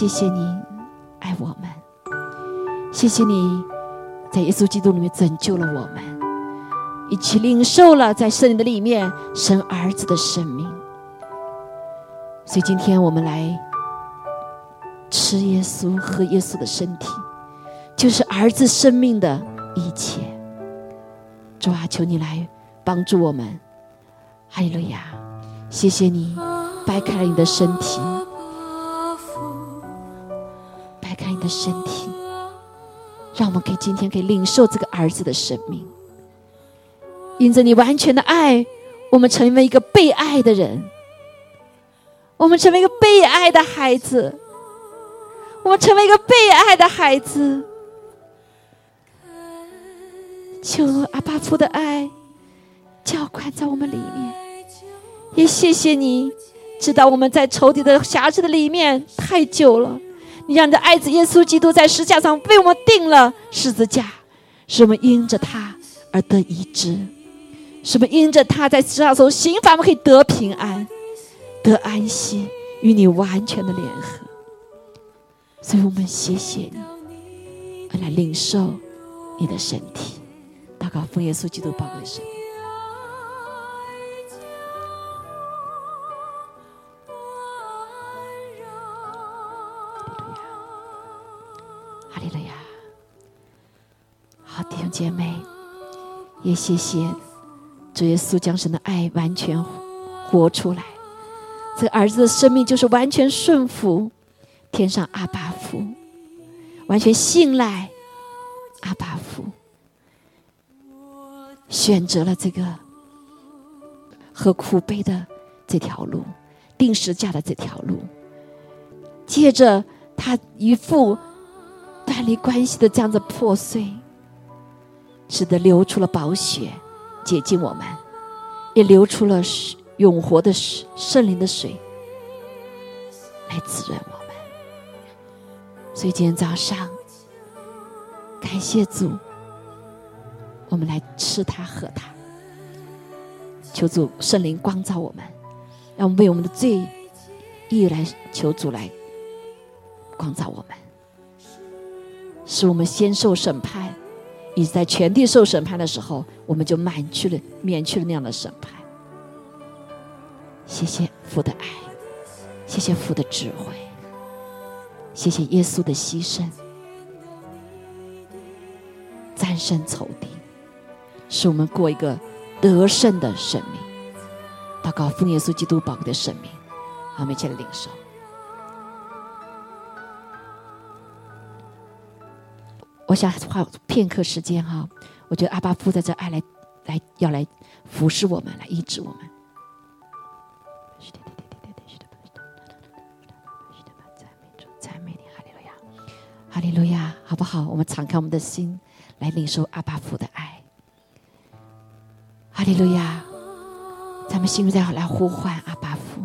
[0.01, 0.57] 谢谢你
[1.19, 1.69] 爱我们，
[2.91, 3.63] 谢谢你
[4.31, 6.01] 在耶稣基督里面拯救了我们，
[7.11, 10.67] 一起领受了在圣灵的里面生儿子的生命。
[12.47, 13.55] 所以今天我们来
[15.11, 17.07] 吃耶稣、喝耶稣的身体，
[17.95, 19.39] 就是儿子生命的
[19.75, 20.19] 一切。
[21.59, 22.49] 主啊，求你来
[22.83, 23.59] 帮助我们，
[24.49, 25.03] 哈利路亚！
[25.69, 26.35] 谢谢你
[26.87, 28.01] 掰开了你的身体。
[31.15, 32.09] 看你的身体，
[33.35, 35.85] 让我们可以今天可以领受这个儿子的生命。
[37.37, 38.65] 因着你完全的爱，
[39.09, 40.83] 我们成为一个被爱的人，
[42.37, 44.39] 我们成为一个被爱的孩子，
[45.63, 47.65] 我们成为一个被爱的孩子。
[50.61, 52.07] 求阿巴父的爱
[53.03, 54.33] 浇灌在我们里面，
[55.33, 56.31] 也谢谢你，
[56.79, 59.99] 知道我们在仇敌的辖制的里面太久了。
[60.47, 64.11] 你让你的爱子耶稣基督在十字架上为我们定了十字架，
[64.67, 65.75] 使我们因着他
[66.11, 66.97] 而得医治，
[67.83, 70.87] 使我们因着他在十字架上刑罚，我们可以得平安、
[71.63, 72.47] 得安息，
[72.81, 74.19] 与你完全的联合。
[75.61, 78.73] 所以我们谢谢你，来领受
[79.39, 80.15] 你的身体，
[80.79, 82.05] 祷告奉耶稣基督宝贵的
[94.63, 94.89] 弟兄。
[94.91, 95.33] 姐妹，
[96.43, 96.99] 也谢谢
[97.93, 99.61] 主耶稣将神的爱完全
[100.27, 100.83] 活出来。
[101.77, 104.11] 这儿子的生命就是完全顺服
[104.71, 105.83] 天上阿巴父，
[106.87, 107.89] 完全信赖
[108.81, 109.45] 阿巴父，
[111.69, 112.63] 选择了这个
[114.33, 115.25] 和苦悲的
[115.65, 116.23] 这条路，
[116.77, 117.99] 定时架的这条路。
[119.25, 119.83] 接着，
[120.17, 121.17] 他与父
[122.05, 123.87] 断离关系的这样子破碎。
[125.31, 126.73] 使得流出了宝血，
[127.23, 127.87] 洁净我们，
[128.75, 129.41] 也流出了
[129.95, 131.79] 永活的，圣灵的水，
[133.49, 134.35] 来滋润我们。
[135.93, 136.89] 所以今天早上，
[138.41, 139.09] 感谢主，
[140.67, 142.09] 我们来吃它喝它，
[143.71, 145.23] 求主圣灵光照我们，
[145.95, 146.85] 让我们为我们的罪
[147.69, 148.91] 意来求主来
[150.17, 150.77] 光照我们，
[152.45, 153.95] 使我们先受审判。
[154.61, 158.71] 你在全地受审判的时候，我们就免去了免去了那样的审判。
[160.67, 161.65] 谢谢父的爱，
[162.67, 163.73] 谢谢父的智慧，
[165.15, 166.47] 谢谢耶稣的牺牲，
[169.35, 170.27] 战胜仇敌，
[171.27, 172.15] 使我们过一个
[172.61, 173.81] 得胜的生命。
[174.83, 176.51] 祷告奉耶稣基督宝贵的生命，
[177.15, 177.89] 好，我们一起来领受。
[183.11, 184.87] 我想花片刻时间哈，
[185.27, 186.41] 我觉得阿巴夫在这爱来
[186.85, 187.45] 来要来
[187.83, 189.17] 服侍我们，来医治我们。
[196.49, 197.67] 哈利路亚，好不好？
[197.67, 198.79] 我们敞开我们的心，
[199.19, 200.61] 来领受阿巴父的爱。
[202.49, 203.25] 哈利路亚，
[204.29, 206.23] 咱们心中再来呼唤阿巴父。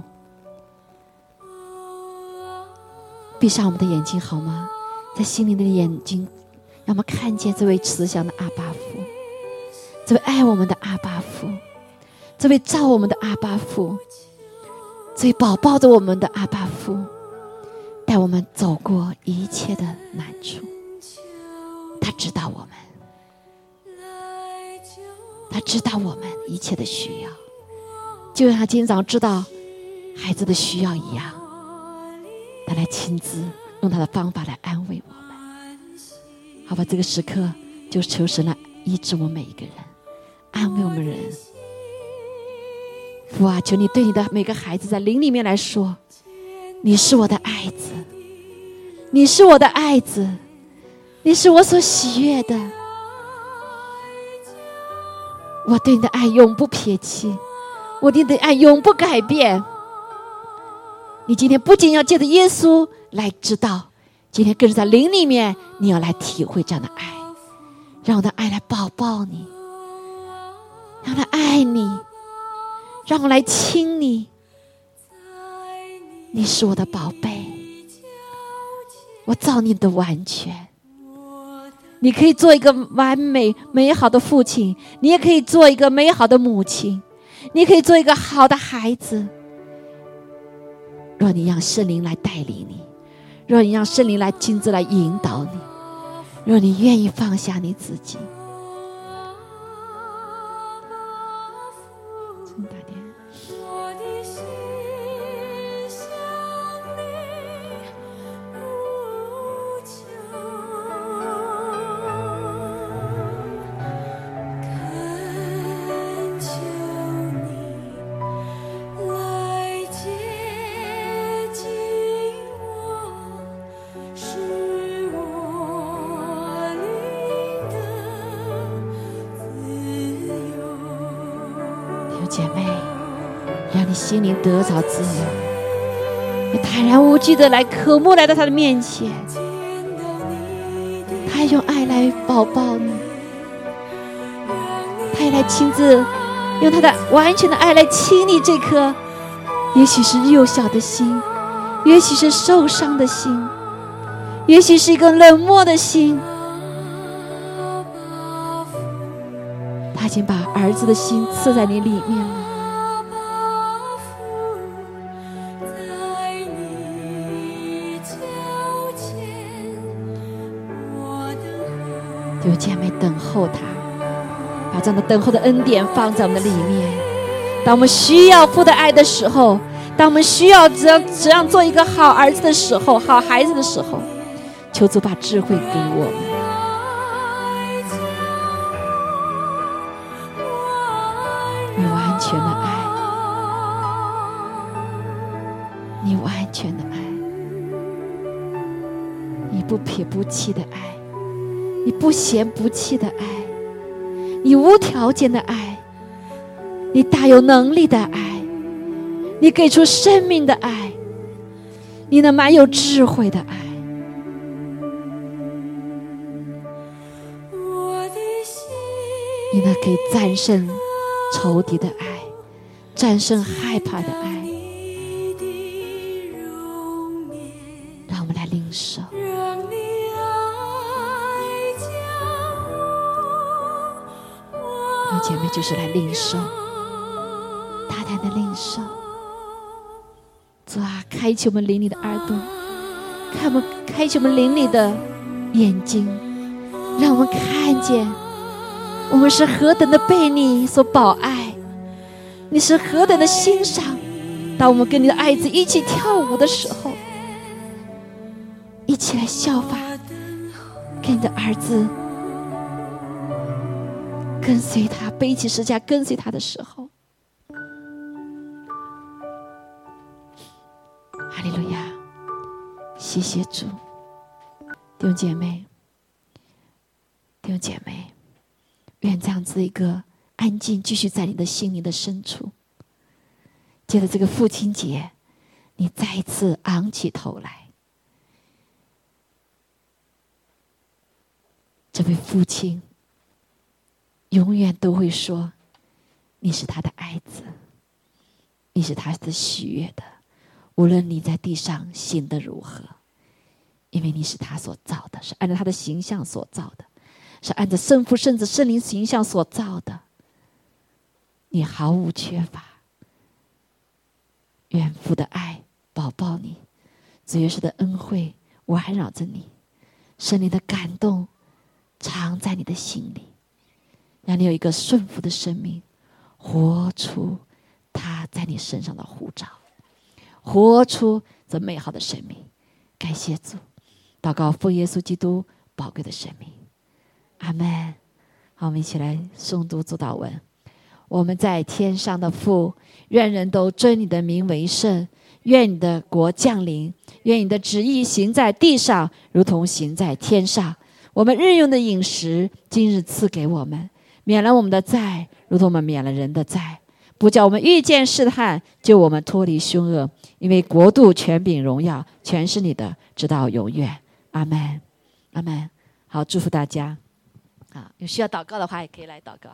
[3.41, 4.71] 闭上我们的眼睛好吗？
[5.17, 6.29] 在心灵的眼睛。
[6.87, 9.01] 让我们看见这位慈祥的阿巴父，
[10.07, 11.49] 这位爱我们的阿巴父，
[12.39, 13.99] 这位照我们的阿巴父，
[15.17, 16.97] 这位宝宝着我们的阿巴父，
[18.07, 19.83] 带我们走过一切的
[20.13, 20.65] 难处。
[22.01, 23.97] 他知道我们，
[25.51, 27.31] 他知道我们一切的需要，
[28.33, 29.45] 就像他今天早知道
[30.17, 31.33] 孩子的需要一样，
[32.65, 33.43] 他来亲自
[33.81, 35.16] 用他的方法来安慰我。
[36.67, 37.49] 好吧，这个时刻
[37.89, 39.71] 就求神来医治我每一个人，
[40.51, 41.17] 安慰我们人。
[43.31, 45.97] 父啊，求你对你的每个孩子在灵里面来说，
[46.83, 47.93] 你是我的爱子，
[49.11, 50.29] 你是我的爱子，
[51.23, 52.59] 你是我所喜悦的。
[55.69, 57.37] 我对你的爱永不撇弃，
[58.01, 59.63] 我对你的爱永不改变。
[61.27, 63.91] 你今天不仅要借着耶稣来知道。
[64.37, 67.11] 今天更是在灵里面，你要来体会这样的爱，
[68.05, 69.47] 让我的爱来抱抱你，
[71.03, 71.91] 让他爱你，
[73.07, 74.29] 让我来亲你。
[76.33, 77.47] 你是我的宝贝，
[79.25, 80.55] 我造你的完全。
[82.01, 87.03] 你可以做一个完美美好的父亲，你也可以做一个美好的母亲，
[87.55, 89.27] 你可以做一个好的孩子。
[91.17, 92.76] 若你让圣灵来带领你。
[93.47, 95.51] 若你让圣灵来亲自来引导你，
[96.45, 98.19] 若你愿意放下你自己。
[134.47, 139.11] 得着自由，你坦然无惧的来渴慕来到他的面前，
[141.29, 142.93] 他用爱来抱抱你，
[145.13, 146.01] 他也来亲自
[146.63, 148.95] 用他的完全的爱来亲你这颗，
[149.75, 151.21] 也许是幼小的心，
[151.85, 153.37] 也许是受伤的心，
[154.47, 156.21] 也许是一个冷漠的心，
[159.97, 162.46] 他已经把儿子的心刺在你里面了。
[174.87, 176.89] 把这样的等候的恩典放在我们的里面。
[177.65, 179.59] 当我们需要父的爱的时候，
[179.97, 183.99] 当我们需要怎样怎样做一个好儿子的时候，好孩子的时候，
[184.73, 186.13] 求主把智慧给我们。
[191.77, 192.69] 你完全的爱，
[196.05, 196.99] 你完全的爱，
[199.51, 200.95] 你不撇不弃的爱。
[201.85, 203.25] 你不嫌不弃的爱，
[204.47, 205.77] 你无条件的爱，
[206.95, 208.41] 你大有能力的爱，
[209.41, 210.93] 你给出生命的爱，
[212.09, 213.57] 你那满有智慧的爱，
[219.53, 220.69] 你那可以战胜
[221.35, 222.07] 仇敌的爱，
[222.95, 224.47] 战胜害怕的爱，
[228.07, 229.03] 让我们来领受。
[235.23, 236.39] 姐妹就是来领受，
[237.89, 238.81] 大胆的领受。
[240.67, 242.37] 主啊，开启我们灵里的耳朵，
[243.33, 244.93] 开我们开启我们灵里的
[245.53, 246.07] 眼睛，
[247.01, 248.07] 让我们看见
[249.11, 251.55] 我们是何等的被你所保爱，
[252.51, 253.85] 你是何等的欣赏。
[254.59, 256.91] 当我们跟你的爱子一起跳舞的时候，
[258.87, 259.77] 一起来效法，
[261.03, 261.87] 跟你的儿子。
[264.47, 266.89] 跟随他，背起十字架跟随他的时候，
[271.13, 271.93] 哈利路亚，
[272.97, 273.67] 谢谢主，
[275.01, 275.67] 弟兄姐妹，
[277.43, 278.13] 弟兄姐妹，
[279.01, 280.05] 愿这样子一个
[280.37, 282.53] 安静继续在你的心灵的深处。
[283.89, 285.11] 借着这个父亲节，
[285.75, 287.71] 你再一次昂起头来，
[291.93, 292.81] 这位父亲。
[294.31, 295.53] 永远都会说
[296.41, 297.43] ：“你是他的爱子，
[298.73, 300.03] 你是他的喜悦的。
[300.75, 302.83] 无论你在地上行得如何，
[303.91, 306.85] 因为你是他所造的，是按照他的形象所造的，
[307.41, 310.01] 是按照圣父、圣子、圣灵形象所造的。
[311.51, 312.63] 你毫无缺乏，
[314.69, 315.63] 远父的爱
[315.95, 316.57] 抱抱你，
[317.25, 318.35] 主耶稣的恩惠
[318.67, 319.49] 环绕着你，
[320.19, 321.29] 圣灵的感动
[321.99, 323.29] 藏在你的心里。”
[324.27, 325.81] 让你有一个顺服的生命，
[326.37, 327.39] 活出
[327.93, 329.47] 他在你身上的护照，
[330.43, 332.37] 活出这美好的生命。
[332.99, 333.57] 感谢主，
[334.21, 335.45] 祷告奉耶稣基督
[335.75, 336.51] 宝贵的生命，
[337.39, 337.95] 阿门。
[338.55, 340.41] 好，我们一起来诵读主祷文。
[341.09, 342.75] 我们在天上的父，
[343.09, 345.09] 愿人都尊你的名为圣。
[345.45, 346.93] 愿你的国降临，
[347.23, 350.75] 愿你的旨意行在地上，如同行在天上。
[351.13, 353.89] 我们日用的饮食，今日赐给我们。
[354.27, 356.81] 免了我们的债，如同我们免了人的债，
[357.17, 360.11] 不叫我们遇见试探，就我们脱离凶恶。
[360.41, 363.97] 因为国度、权柄、荣耀，全是你的，直到永远。
[364.33, 364.81] 阿门，
[365.35, 365.71] 阿门。
[366.09, 366.99] 好，祝福大家。
[367.73, 369.51] 啊，有需要祷告的话，也可以来祷告。